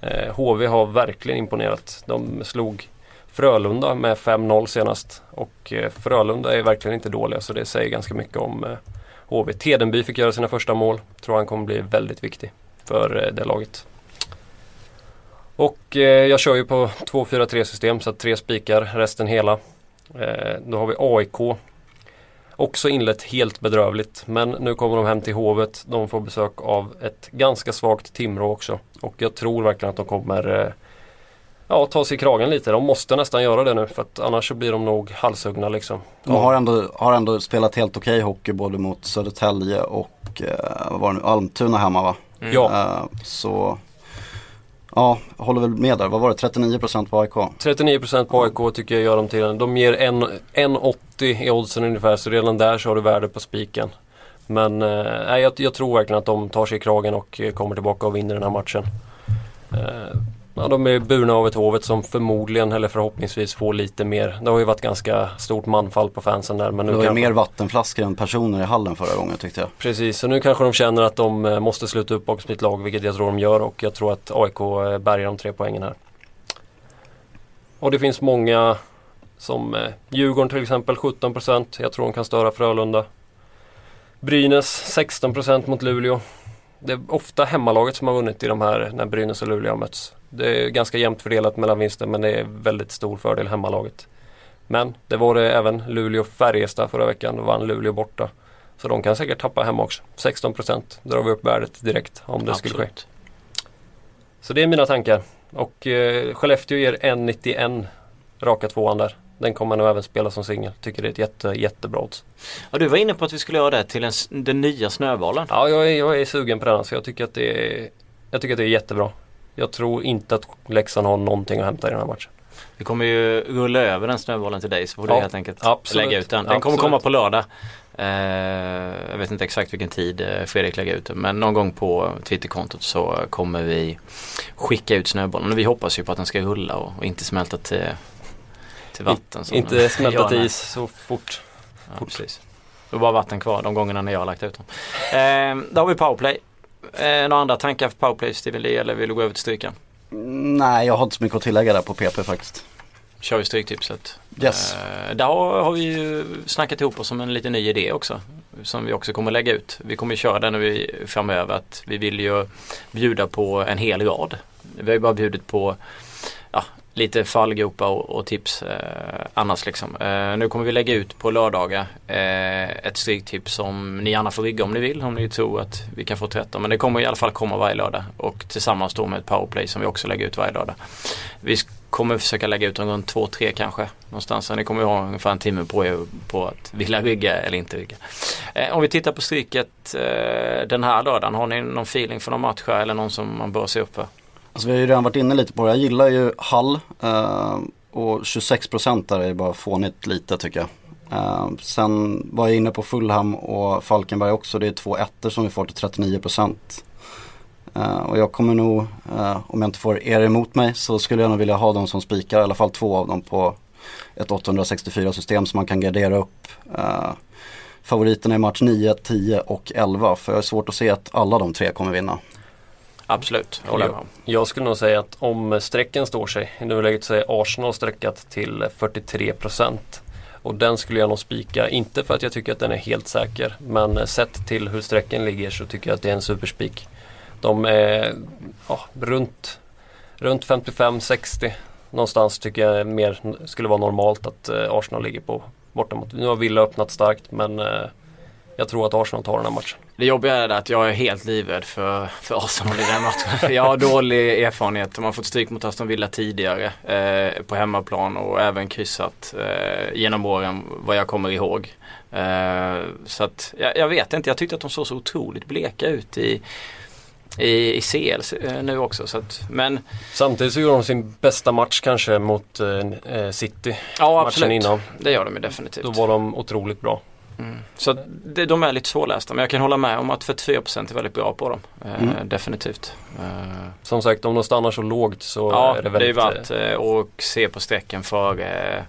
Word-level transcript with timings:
Eh, 0.00 0.34
HV 0.34 0.66
har 0.66 0.86
verkligen 0.86 1.38
imponerat. 1.38 2.04
De 2.06 2.44
slog 2.44 2.88
Frölunda 3.32 3.94
med 3.94 4.16
5-0 4.16 4.66
senast 4.66 5.22
och 5.30 5.72
eh, 5.72 5.90
Frölunda 5.90 6.58
är 6.58 6.62
verkligen 6.62 6.94
inte 6.94 7.08
dåliga 7.08 7.40
så 7.40 7.52
det 7.52 7.64
säger 7.64 7.90
ganska 7.90 8.14
mycket 8.14 8.36
om 8.36 8.64
eh, 8.64 8.76
HV. 9.26 9.52
Tedenby 9.52 10.02
fick 10.02 10.18
göra 10.18 10.32
sina 10.32 10.48
första 10.48 10.74
mål. 10.74 11.00
Tror 11.20 11.36
han 11.36 11.46
kommer 11.46 11.64
bli 11.64 11.80
väldigt 11.80 12.24
viktig 12.24 12.52
för 12.84 13.24
eh, 13.24 13.34
det 13.34 13.44
laget. 13.44 13.86
Och 15.56 15.96
eh, 15.96 16.26
jag 16.26 16.40
kör 16.40 16.54
ju 16.54 16.64
på 16.64 16.86
2-4-3 16.86 17.64
system 17.64 18.00
så 18.00 18.10
att 18.10 18.18
tre 18.18 18.36
spikar, 18.36 18.82
resten 18.94 19.26
hela. 19.26 19.52
Eh, 20.14 20.56
då 20.66 20.78
har 20.78 20.86
vi 20.86 20.94
AIK. 20.98 21.58
Också 22.60 22.88
inlett 22.88 23.22
helt 23.22 23.60
bedrövligt 23.60 24.22
men 24.26 24.50
nu 24.50 24.74
kommer 24.74 24.96
de 24.96 25.06
hem 25.06 25.20
till 25.20 25.34
Hovet. 25.34 25.84
De 25.86 26.08
får 26.08 26.20
besök 26.20 26.52
av 26.62 26.94
ett 27.02 27.28
ganska 27.30 27.72
svagt 27.72 28.14
Timrå 28.14 28.50
också. 28.52 28.78
Och 29.00 29.14
jag 29.18 29.34
tror 29.34 29.62
verkligen 29.62 29.90
att 29.90 29.96
de 29.96 30.06
kommer 30.06 30.60
eh, 30.60 30.72
ja, 31.68 31.86
ta 31.86 32.04
sig 32.04 32.14
i 32.14 32.18
kragen 32.18 32.50
lite. 32.50 32.70
De 32.70 32.84
måste 32.84 33.16
nästan 33.16 33.42
göra 33.42 33.64
det 33.64 33.74
nu 33.74 33.86
för 33.86 34.02
att 34.02 34.18
annars 34.18 34.48
så 34.48 34.54
blir 34.54 34.72
de 34.72 34.84
nog 34.84 35.10
halshuggna 35.10 35.68
liksom. 35.68 36.00
De 36.24 36.34
har 36.34 36.54
ändå, 36.54 36.90
har 36.94 37.12
ändå 37.12 37.40
spelat 37.40 37.74
helt 37.74 37.96
okej 37.96 38.12
okay 38.12 38.22
hockey 38.22 38.52
både 38.52 38.78
mot 38.78 39.04
Södertälje 39.04 39.82
och 39.82 40.42
eh, 40.42 40.90
vad 40.90 41.00
var 41.00 41.12
det 41.12 41.18
nu, 41.18 41.24
Almtuna 41.24 41.78
hemma 41.78 42.02
va? 42.02 42.16
Mm. 42.40 42.54
Ja. 42.54 42.70
Eh, 42.72 43.18
så 43.24 43.78
Ja, 44.94 45.18
jag 45.36 45.44
håller 45.44 45.60
väl 45.60 45.70
med 45.70 45.98
där. 45.98 46.08
Vad 46.08 46.20
var 46.20 46.28
det? 46.28 46.34
39% 46.34 47.08
på 47.08 47.20
AIK? 47.20 47.32
39% 47.32 48.24
på 48.24 48.42
AIK 48.42 48.74
tycker 48.74 48.94
jag 48.94 49.04
gör 49.04 49.16
dem 49.16 49.28
till 49.28 49.42
en. 49.42 49.58
De 49.58 49.76
ger 49.76 49.92
1,80 49.92 51.42
i 51.42 51.50
oddsen 51.50 51.84
ungefär 51.84 52.16
så 52.16 52.30
redan 52.30 52.58
där 52.58 52.78
så 52.78 52.90
har 52.90 52.96
du 52.96 53.00
värde 53.00 53.28
på 53.28 53.40
spiken. 53.40 53.90
Men 54.46 54.82
eh, 54.82 55.38
jag, 55.38 55.52
jag, 55.56 55.74
tror 55.74 55.94
verkligen 55.98 56.18
att 56.18 56.26
de 56.26 56.48
tar 56.48 56.66
sig 56.66 56.76
i 56.76 56.80
kragen 56.80 57.14
och 57.14 57.40
eh, 57.40 57.52
kommer 57.52 57.74
tillbaka 57.74 58.06
och 58.06 58.16
vinner 58.16 58.34
den 58.34 58.42
här 58.42 58.50
matchen. 58.50 58.84
Eh, 59.72 60.20
Ja, 60.60 60.68
de 60.68 60.86
är 60.86 60.98
burna 60.98 61.32
av 61.32 61.46
ett 61.46 61.54
Hovet 61.54 61.84
som 61.84 62.02
förmodligen 62.02 62.72
eller 62.72 62.88
förhoppningsvis 62.88 63.54
får 63.54 63.74
lite 63.74 64.04
mer. 64.04 64.38
Det 64.42 64.50
har 64.50 64.58
ju 64.58 64.64
varit 64.64 64.80
ganska 64.80 65.28
stort 65.38 65.66
manfall 65.66 66.10
på 66.10 66.20
fansen 66.20 66.56
där. 66.56 66.70
Men 66.70 66.86
nu 66.86 66.92
det 66.92 66.98
var 66.98 67.04
kanske... 67.04 67.20
mer 67.20 67.32
vattenflaskor 67.32 68.04
än 68.04 68.16
personer 68.16 68.60
i 68.60 68.64
hallen 68.64 68.96
förra 68.96 69.16
gången 69.16 69.36
tyckte 69.36 69.60
jag. 69.60 69.70
Precis, 69.78 70.18
så 70.18 70.26
nu 70.26 70.40
kanske 70.40 70.64
de 70.64 70.72
känner 70.72 71.02
att 71.02 71.16
de 71.16 71.44
eh, 71.44 71.60
måste 71.60 71.88
sluta 71.88 72.14
upp 72.14 72.26
bakom 72.26 72.42
sitt 72.42 72.62
lag, 72.62 72.82
vilket 72.82 73.02
jag 73.02 73.14
tror 73.14 73.26
de 73.26 73.38
gör 73.38 73.60
och 73.60 73.82
jag 73.82 73.94
tror 73.94 74.12
att 74.12 74.30
AIK 74.34 74.60
eh, 74.60 74.98
bärgar 74.98 75.24
de 75.24 75.36
tre 75.36 75.52
poängen 75.52 75.82
här. 75.82 75.94
Och 77.78 77.90
det 77.90 77.98
finns 77.98 78.20
många 78.20 78.76
som 79.38 79.74
eh, 79.74 79.80
Djurgården 80.08 80.48
till 80.48 80.62
exempel 80.62 80.96
17%. 80.96 81.66
Jag 81.78 81.92
tror 81.92 82.04
de 82.04 82.12
kan 82.12 82.24
störa 82.24 82.50
Frölunda. 82.50 83.04
Brynäs 84.20 84.98
16% 84.98 85.70
mot 85.70 85.82
Luleå. 85.82 86.20
Det 86.80 86.92
är 86.92 87.00
ofta 87.08 87.44
hemmalaget 87.44 87.96
som 87.96 88.08
har 88.08 88.14
vunnit 88.14 88.42
i 88.42 88.46
de 88.46 88.60
här 88.60 88.90
när 88.94 89.06
Brynäs 89.06 89.42
och 89.42 89.48
Luleå 89.48 89.72
har 89.72 89.76
mötts. 89.76 90.14
Det 90.30 90.64
är 90.64 90.68
ganska 90.68 90.98
jämnt 90.98 91.22
fördelat 91.22 91.56
mellan 91.56 91.78
vinster 91.78 92.06
men 92.06 92.20
det 92.20 92.30
är 92.30 92.44
väldigt 92.48 92.92
stor 92.92 93.16
fördel 93.16 93.48
hemmalaget. 93.48 94.08
Men 94.66 94.94
det 95.06 95.16
var 95.16 95.34
det 95.34 95.52
även 95.52 95.82
Luleå-Färjestad 95.82 96.88
förra 96.88 97.06
veckan. 97.06 97.36
Då 97.36 97.42
vann 97.42 97.66
Luleå 97.66 97.92
borta. 97.92 98.30
Så 98.76 98.88
de 98.88 99.02
kan 99.02 99.16
säkert 99.16 99.40
tappa 99.40 99.62
hemma 99.62 99.82
också. 99.82 100.02
16% 100.16 100.82
drar 101.02 101.22
vi 101.22 101.30
upp 101.30 101.44
värdet 101.44 101.80
direkt 101.80 102.22
om 102.26 102.44
det 102.44 102.50
Absolut. 102.50 102.72
skulle 102.72 102.86
ske. 102.86 102.92
Så 104.40 104.52
det 104.52 104.62
är 104.62 104.66
mina 104.66 104.86
tankar. 104.86 105.22
Och 105.50 105.86
eh, 105.86 106.34
Skellefteå 106.34 106.78
ger 106.78 106.92
1,91 106.92 107.86
raka 108.40 108.68
tvåan 108.68 108.98
där. 108.98 109.16
Den 109.38 109.54
kommer 109.54 109.76
nog 109.76 109.88
även 109.88 110.02
spela 110.02 110.30
som 110.30 110.44
singel. 110.44 110.72
Tycker 110.80 111.02
det 111.02 111.08
är 111.08 111.12
ett 111.12 111.18
jätte, 111.18 111.48
jättebra 111.48 112.00
odds. 112.00 112.24
Ja, 112.70 112.78
du 112.78 112.88
var 112.88 112.98
inne 112.98 113.14
på 113.14 113.24
att 113.24 113.32
vi 113.32 113.38
skulle 113.38 113.58
göra 113.58 113.70
det 113.70 113.84
till 113.84 114.04
en, 114.04 114.12
den 114.28 114.60
nya 114.60 114.90
snöbollen. 114.90 115.46
Ja, 115.50 115.68
jag 115.68 115.90
är, 115.90 115.98
jag 115.98 116.20
är 116.20 116.24
sugen 116.24 116.58
på 116.58 116.64
den. 116.64 116.84
Så 116.84 116.94
jag 116.94 117.04
tycker 117.04 117.24
att 117.24 117.34
det 117.34 117.78
är, 117.78 117.88
jag 118.30 118.40
tycker 118.40 118.54
att 118.54 118.58
det 118.58 118.64
är 118.64 118.68
jättebra. 118.68 119.10
Jag 119.54 119.70
tror 119.70 120.04
inte 120.04 120.34
att 120.34 120.48
Leksand 120.66 121.06
har 121.06 121.16
någonting 121.16 121.60
att 121.60 121.66
hämta 121.66 121.88
i 121.88 121.90
den 121.90 122.00
här 122.00 122.06
matchen. 122.06 122.30
Vi 122.76 122.84
kommer 122.84 123.04
ju 123.04 123.40
rulla 123.40 123.80
över 123.80 124.08
den 124.08 124.18
snöbollen 124.18 124.60
till 124.60 124.70
dig 124.70 124.86
så 124.86 124.94
får 124.94 125.08
du 125.08 125.14
helt 125.14 125.34
enkelt 125.34 125.58
absolut, 125.60 126.04
lägga 126.04 126.18
ut 126.18 126.30
den. 126.30 126.44
Den 126.44 126.60
kommer 126.60 126.76
komma 126.76 127.00
på 127.00 127.08
lördag. 127.08 127.44
Eh, 127.98 128.06
jag 129.10 129.18
vet 129.18 129.30
inte 129.30 129.44
exakt 129.44 129.72
vilken 129.72 129.88
tid 129.88 130.20
eh, 130.20 130.44
Fredrik 130.46 130.76
lägger 130.76 130.94
ut 130.94 131.04
den 131.04 131.18
men 131.18 131.40
någon 131.40 131.54
gång 131.54 131.72
på 131.72 132.12
Twitterkontot 132.24 132.82
så 132.82 133.18
kommer 133.30 133.62
vi 133.62 133.98
skicka 134.56 134.94
ut 134.94 135.08
snöbollen. 135.08 135.56
Vi 135.56 135.64
hoppas 135.64 135.98
ju 135.98 136.04
på 136.04 136.12
att 136.12 136.16
den 136.16 136.26
ska 136.26 136.40
rulla 136.40 136.76
och, 136.76 136.92
och 136.98 137.04
inte 137.04 137.24
smälta 137.24 137.56
till, 137.56 137.84
till 138.98 139.04
vatten. 139.04 139.44
I, 139.52 139.56
inte 139.56 139.88
smälta 139.88 140.28
till 140.28 140.44
is 140.44 140.56
så 140.56 140.86
fort. 140.86 141.40
Ja, 141.86 141.98
fort. 141.98 142.08
Precis. 142.08 142.40
Det 142.90 142.96
är 142.96 143.00
bara 143.00 143.12
vatten 143.12 143.40
kvar 143.40 143.62
de 143.62 143.74
gångerna 143.74 144.02
när 144.02 144.12
jag 144.12 144.18
har 144.18 144.26
lagt 144.26 144.42
ut 144.42 144.54
dem. 144.54 144.66
Eh, 145.20 145.64
då 145.70 145.80
har 145.80 145.86
vi 145.86 145.94
powerplay. 145.94 146.38
Eh, 146.92 147.28
några 147.28 147.40
andra 147.42 147.56
tankar 147.56 147.88
för 147.88 147.96
powerplay 147.96 148.34
Steven 148.34 148.62
Lee 148.62 148.80
eller 148.80 148.94
vill 148.94 149.08
du 149.08 149.14
gå 149.14 149.22
över 149.22 149.34
till 149.34 149.40
strykan? 149.40 149.72
Nej, 150.58 150.86
jag 150.86 150.96
har 150.96 151.04
inte 151.04 151.16
så 151.16 151.22
mycket 151.22 151.36
att 151.36 151.42
tillägga 151.42 151.72
där 151.72 151.82
på 151.82 151.94
PP 151.94 152.24
faktiskt. 152.24 152.64
Kör 153.20 153.38
vi 153.38 153.44
stryktipset. 153.44 154.18
Yes. 154.42 154.74
Eh, 154.74 155.16
där 155.16 155.24
har, 155.24 155.72
vi 155.72 155.80
ju 155.80 156.24
snackat 156.46 156.80
ihop 156.80 157.00
oss 157.00 157.10
om 157.10 157.20
en 157.20 157.34
liten 157.34 157.52
ny 157.52 157.68
idé 157.68 157.92
också. 157.92 158.20
Som 158.62 158.86
vi 158.86 158.92
också 158.92 159.12
kommer 159.12 159.30
lägga 159.30 159.52
ut. 159.52 159.78
Vi 159.84 159.96
kommer 159.96 160.16
köra 160.16 160.38
den 160.38 160.60
vi, 160.60 160.94
framöver. 161.06 161.54
Att 161.54 161.82
vi 161.86 161.98
vill 161.98 162.20
ju 162.20 162.46
bjuda 162.90 163.26
på 163.26 163.60
en 163.60 163.78
hel 163.78 164.02
rad. 164.02 164.38
Vi 164.76 164.86
har 164.86 164.92
ju 164.92 164.98
bara 164.98 165.14
bjudit 165.14 165.46
på 165.46 165.76
ja, 166.50 166.64
lite 166.98 167.24
fallgropar 167.24 167.86
och, 167.86 168.10
och 168.10 168.26
tips 168.26 168.62
eh, 168.62 169.26
annars 169.34 169.66
liksom. 169.66 169.96
Eh, 169.96 170.36
nu 170.36 170.48
kommer 170.48 170.64
vi 170.64 170.72
lägga 170.72 170.94
ut 170.94 171.18
på 171.18 171.30
lördagar 171.30 171.86
eh, 172.06 172.86
ett 172.86 172.96
stryktips 172.96 173.54
som 173.54 173.98
ni 173.98 174.10
gärna 174.10 174.30
får 174.30 174.42
rigga 174.42 174.64
om 174.64 174.70
ni 174.70 174.80
vill. 174.80 175.02
Om 175.02 175.14
ni 175.14 175.28
tror 175.28 175.60
att 175.60 175.82
vi 175.96 176.04
kan 176.04 176.16
få 176.16 176.26
13. 176.26 176.62
Men 176.62 176.70
det 176.70 176.76
kommer 176.76 177.00
i 177.00 177.06
alla 177.06 177.16
fall 177.16 177.30
komma 177.30 177.56
varje 177.56 177.74
lördag. 177.74 178.02
Och 178.16 178.48
tillsammans 178.48 178.94
då 178.94 179.06
med 179.06 179.18
ett 179.18 179.26
powerplay 179.26 179.66
som 179.66 179.80
vi 179.80 179.86
också 179.86 180.08
lägger 180.08 180.26
ut 180.26 180.36
varje 180.36 180.52
lördag. 180.52 180.74
Vi 181.40 181.56
kommer 181.90 182.18
försöka 182.18 182.46
lägga 182.46 182.68
ut 182.68 182.78
runt 182.78 183.14
2-3 183.14 183.52
kanske. 183.52 183.88
Någonstans. 184.08 184.46
Så 184.46 184.54
ni 184.54 184.64
kommer 184.64 184.82
ha 184.82 185.06
ungefär 185.06 185.30
en 185.30 185.38
timme 185.38 185.64
på 185.64 185.86
er 185.86 185.98
på 186.28 186.46
att 186.46 186.74
vilja 186.74 187.02
rygga 187.02 187.36
eller 187.36 187.58
inte 187.58 187.76
rygga. 187.76 187.96
Eh, 188.54 188.76
om 188.76 188.82
vi 188.82 188.88
tittar 188.88 189.12
på 189.12 189.20
stryket 189.20 189.94
eh, 189.94 190.68
den 190.68 190.84
här 190.84 191.02
lördagen. 191.02 191.34
Har 191.34 191.46
ni 191.46 191.60
någon 191.60 191.82
feeling 191.82 192.20
för 192.20 192.30
någon 192.30 192.40
match 192.40 192.68
eller 192.68 192.94
någon 192.94 193.10
som 193.10 193.38
man 193.38 193.52
bör 193.52 193.66
se 193.66 193.80
upp 193.80 193.94
för? 193.94 194.06
Alltså 194.58 194.68
vi 194.68 194.74
har 194.74 194.80
ju 194.80 194.86
redan 194.86 195.04
varit 195.04 195.16
inne 195.16 195.34
lite 195.34 195.52
på 195.52 195.64
det. 195.64 195.70
Jag 195.70 195.78
gillar 195.78 196.08
ju 196.08 196.32
Hall 196.38 196.80
eh, 197.02 197.58
och 197.90 198.22
26% 198.22 199.04
där 199.08 199.20
är 199.20 199.34
bara 199.34 199.52
fånigt 199.52 200.06
lite 200.06 200.38
tycker 200.38 200.60
jag. 200.60 200.68
Eh, 201.18 201.48
sen 201.60 202.22
var 202.32 202.48
jag 202.48 202.56
inne 202.56 202.70
på 202.70 202.82
Fulham 202.82 203.34
och 203.34 203.84
Falkenberg 203.84 204.30
också. 204.30 204.58
Det 204.58 204.66
är 204.66 204.72
två 204.72 204.96
ettor 204.96 205.30
som 205.30 205.44
vi 205.44 205.50
får 205.50 205.64
till 205.64 205.88
39%. 205.88 206.56
Eh, 207.74 207.98
och 207.98 208.18
jag 208.18 208.32
kommer 208.32 208.54
nog, 208.54 208.86
eh, 209.18 209.38
om 209.46 209.62
jag 209.62 209.68
inte 209.68 209.78
får 209.78 210.02
er 210.02 210.20
emot 210.20 210.54
mig, 210.54 210.74
så 210.74 210.98
skulle 210.98 211.22
jag 211.22 211.28
nog 211.28 211.38
vilja 211.38 211.56
ha 211.56 211.72
dem 211.72 211.86
som 211.86 212.00
spikar, 212.00 212.40
i 212.40 212.42
alla 212.42 212.54
fall 212.54 212.70
två 212.70 212.96
av 212.96 213.08
dem 213.08 213.20
på 213.20 213.54
ett 214.14 214.30
864 214.30 215.12
system 215.12 215.46
som 215.46 215.58
man 215.58 215.66
kan 215.66 215.80
gardera 215.80 216.16
upp. 216.16 216.48
Eh, 216.74 217.10
favoriterna 217.82 218.34
i 218.34 218.38
match 218.38 218.62
9, 218.62 218.94
10 218.94 219.40
och 219.40 219.72
11 219.74 220.16
för 220.16 220.32
jag 220.32 220.36
har 220.36 220.42
svårt 220.42 220.68
att 220.68 220.74
se 220.74 220.90
att 220.90 221.08
alla 221.12 221.38
de 221.38 221.52
tre 221.52 221.72
kommer 221.72 221.92
vinna. 221.92 222.18
Absolut, 223.10 223.62
håller 223.66 223.86
jag 223.86 223.94
med 223.94 224.04
Jag 224.24 224.46
skulle 224.46 224.66
nog 224.66 224.76
säga 224.76 225.00
att 225.00 225.16
om 225.18 225.60
strecken 225.60 226.06
står 226.06 226.26
sig, 226.26 226.52
i 226.60 226.64
nuläget 226.64 227.04
så 227.04 227.14
är 227.14 227.24
Arsenal 227.28 227.74
sträckat 227.74 228.26
till 228.30 228.64
43% 228.78 229.78
och 230.42 230.54
den 230.54 230.78
skulle 230.78 231.00
jag 231.00 231.08
nog 231.08 231.18
spika, 231.18 231.68
inte 231.68 232.04
för 232.04 232.14
att 232.14 232.22
jag 232.22 232.32
tycker 232.32 232.52
att 232.52 232.58
den 232.58 232.72
är 232.72 232.76
helt 232.76 233.08
säker 233.08 233.56
men 233.58 234.06
sett 234.06 234.46
till 234.46 234.68
hur 234.68 234.80
strecken 234.80 235.24
ligger 235.24 235.50
så 235.50 235.66
tycker 235.66 235.90
jag 235.90 235.94
att 235.94 236.02
det 236.02 236.10
är 236.10 236.14
en 236.14 236.22
superspik. 236.22 236.88
De 237.40 237.64
är 237.64 238.14
ja, 238.68 238.80
runt, 239.00 239.60
runt 240.16 240.46
55-60 240.46 241.52
någonstans 241.90 242.38
tycker 242.38 242.62
jag 242.62 242.86
mer 242.86 243.20
skulle 243.46 243.68
vara 243.68 243.80
normalt 243.80 244.26
att 244.26 244.48
eh, 244.48 244.66
Arsenal 244.70 245.02
ligger 245.02 245.20
på 245.20 245.42
borta 245.72 246.02
Nu 246.12 246.26
har 246.26 246.36
Villa 246.36 246.60
öppnat 246.60 246.90
starkt 246.90 247.32
men 247.32 247.58
eh, 247.58 247.84
jag 248.56 248.68
tror 248.68 248.86
att 248.86 248.94
Arsenal 248.94 249.24
tar 249.24 249.36
den 249.36 249.44
här 249.44 249.52
matchen. 249.52 249.78
Det 249.98 250.06
jobbiga 250.06 250.34
är 250.34 250.48
att 250.48 250.68
jag 250.68 250.88
är 250.88 250.92
helt 250.92 251.24
livrädd 251.24 251.64
för, 251.64 252.06
för 252.06 252.44
Arsenal 252.44 252.74
i 252.74 252.82
den 252.82 253.02
matchen. 253.02 253.54
Jag 253.54 253.62
har 253.62 253.76
dålig 253.76 254.42
erfarenhet. 254.42 254.94
De 254.94 255.04
har 255.04 255.12
fått 255.12 255.26
stryk 255.26 255.50
mot 255.50 255.64
Aston 255.64 255.88
Villa 255.88 256.08
tidigare 256.08 256.72
eh, 256.84 257.42
på 257.42 257.54
hemmaplan 257.54 258.16
och 258.16 258.40
även 258.40 258.68
kryssat 258.68 259.34
eh, 259.38 259.94
genom 259.94 260.26
åren 260.26 260.62
vad 260.86 260.96
jag 260.96 261.06
kommer 261.06 261.30
ihåg. 261.30 261.74
Eh, 262.12 262.78
så 263.06 263.24
att 263.24 263.54
jag, 263.58 263.76
jag, 263.76 263.88
vet 263.88 264.12
inte, 264.12 264.30
jag 264.30 264.36
tyckte 264.36 264.54
att 264.54 264.60
de 264.60 264.70
såg 264.70 264.86
så 264.86 264.96
otroligt 264.96 265.46
bleka 265.46 265.86
ut 265.86 266.18
i 266.18 266.42
i, 267.38 267.76
i 267.76 267.80
CL 267.80 268.36
eh, 268.46 268.62
nu 268.62 268.78
också. 268.78 269.06
Så 269.06 269.18
att, 269.18 269.40
men... 269.50 269.80
Samtidigt 270.12 270.52
så 270.52 270.60
gjorde 270.60 270.74
de 270.74 270.84
sin 270.84 271.14
bästa 271.20 271.52
match 271.52 271.80
kanske 271.80 272.18
mot 272.18 272.60
eh, 272.60 273.30
City. 273.30 273.76
Ja 273.98 274.26
absolut, 274.26 274.50
innan. 274.50 274.80
det 274.98 275.10
gör 275.10 275.24
de 275.24 275.40
definitivt. 275.40 275.84
Då 275.84 275.90
var 275.90 276.08
de 276.08 276.34
otroligt 276.34 276.80
bra. 276.80 277.02
Mm. 277.38 277.56
Så 277.76 277.96
det, 278.24 278.46
de 278.46 278.62
är 278.62 278.72
lite 278.72 278.88
svårlästa 278.88 279.34
men 279.34 279.42
jag 279.42 279.50
kan 279.50 279.60
hålla 279.60 279.76
med 279.76 279.98
om 279.98 280.10
att 280.10 280.24
44% 280.24 280.90
är 280.90 280.94
väldigt 280.94 281.14
bra 281.14 281.32
på 281.34 281.48
dem. 281.48 281.60
Eh, 281.84 282.02
Mm. 282.02 282.28
Definitivt. 282.28 282.92
Eh, 283.20 283.68
Som 283.82 284.02
sagt, 284.02 284.24
om 284.24 284.34
de 284.34 284.44
stannar 284.44 284.70
så 284.70 284.82
lågt 284.82 285.22
så 285.22 285.50
ja, 285.52 285.76
är 285.76 285.82
det 285.82 285.88
det 285.88 285.88
är 286.08 286.12
väldigt... 286.12 286.50
värt 286.50 286.72
eh, 286.72 286.80
att 286.80 287.06
se 287.22 287.48
på 287.48 287.60
strecken 287.60 288.02
för 288.02 288.40
eh, 288.40 288.82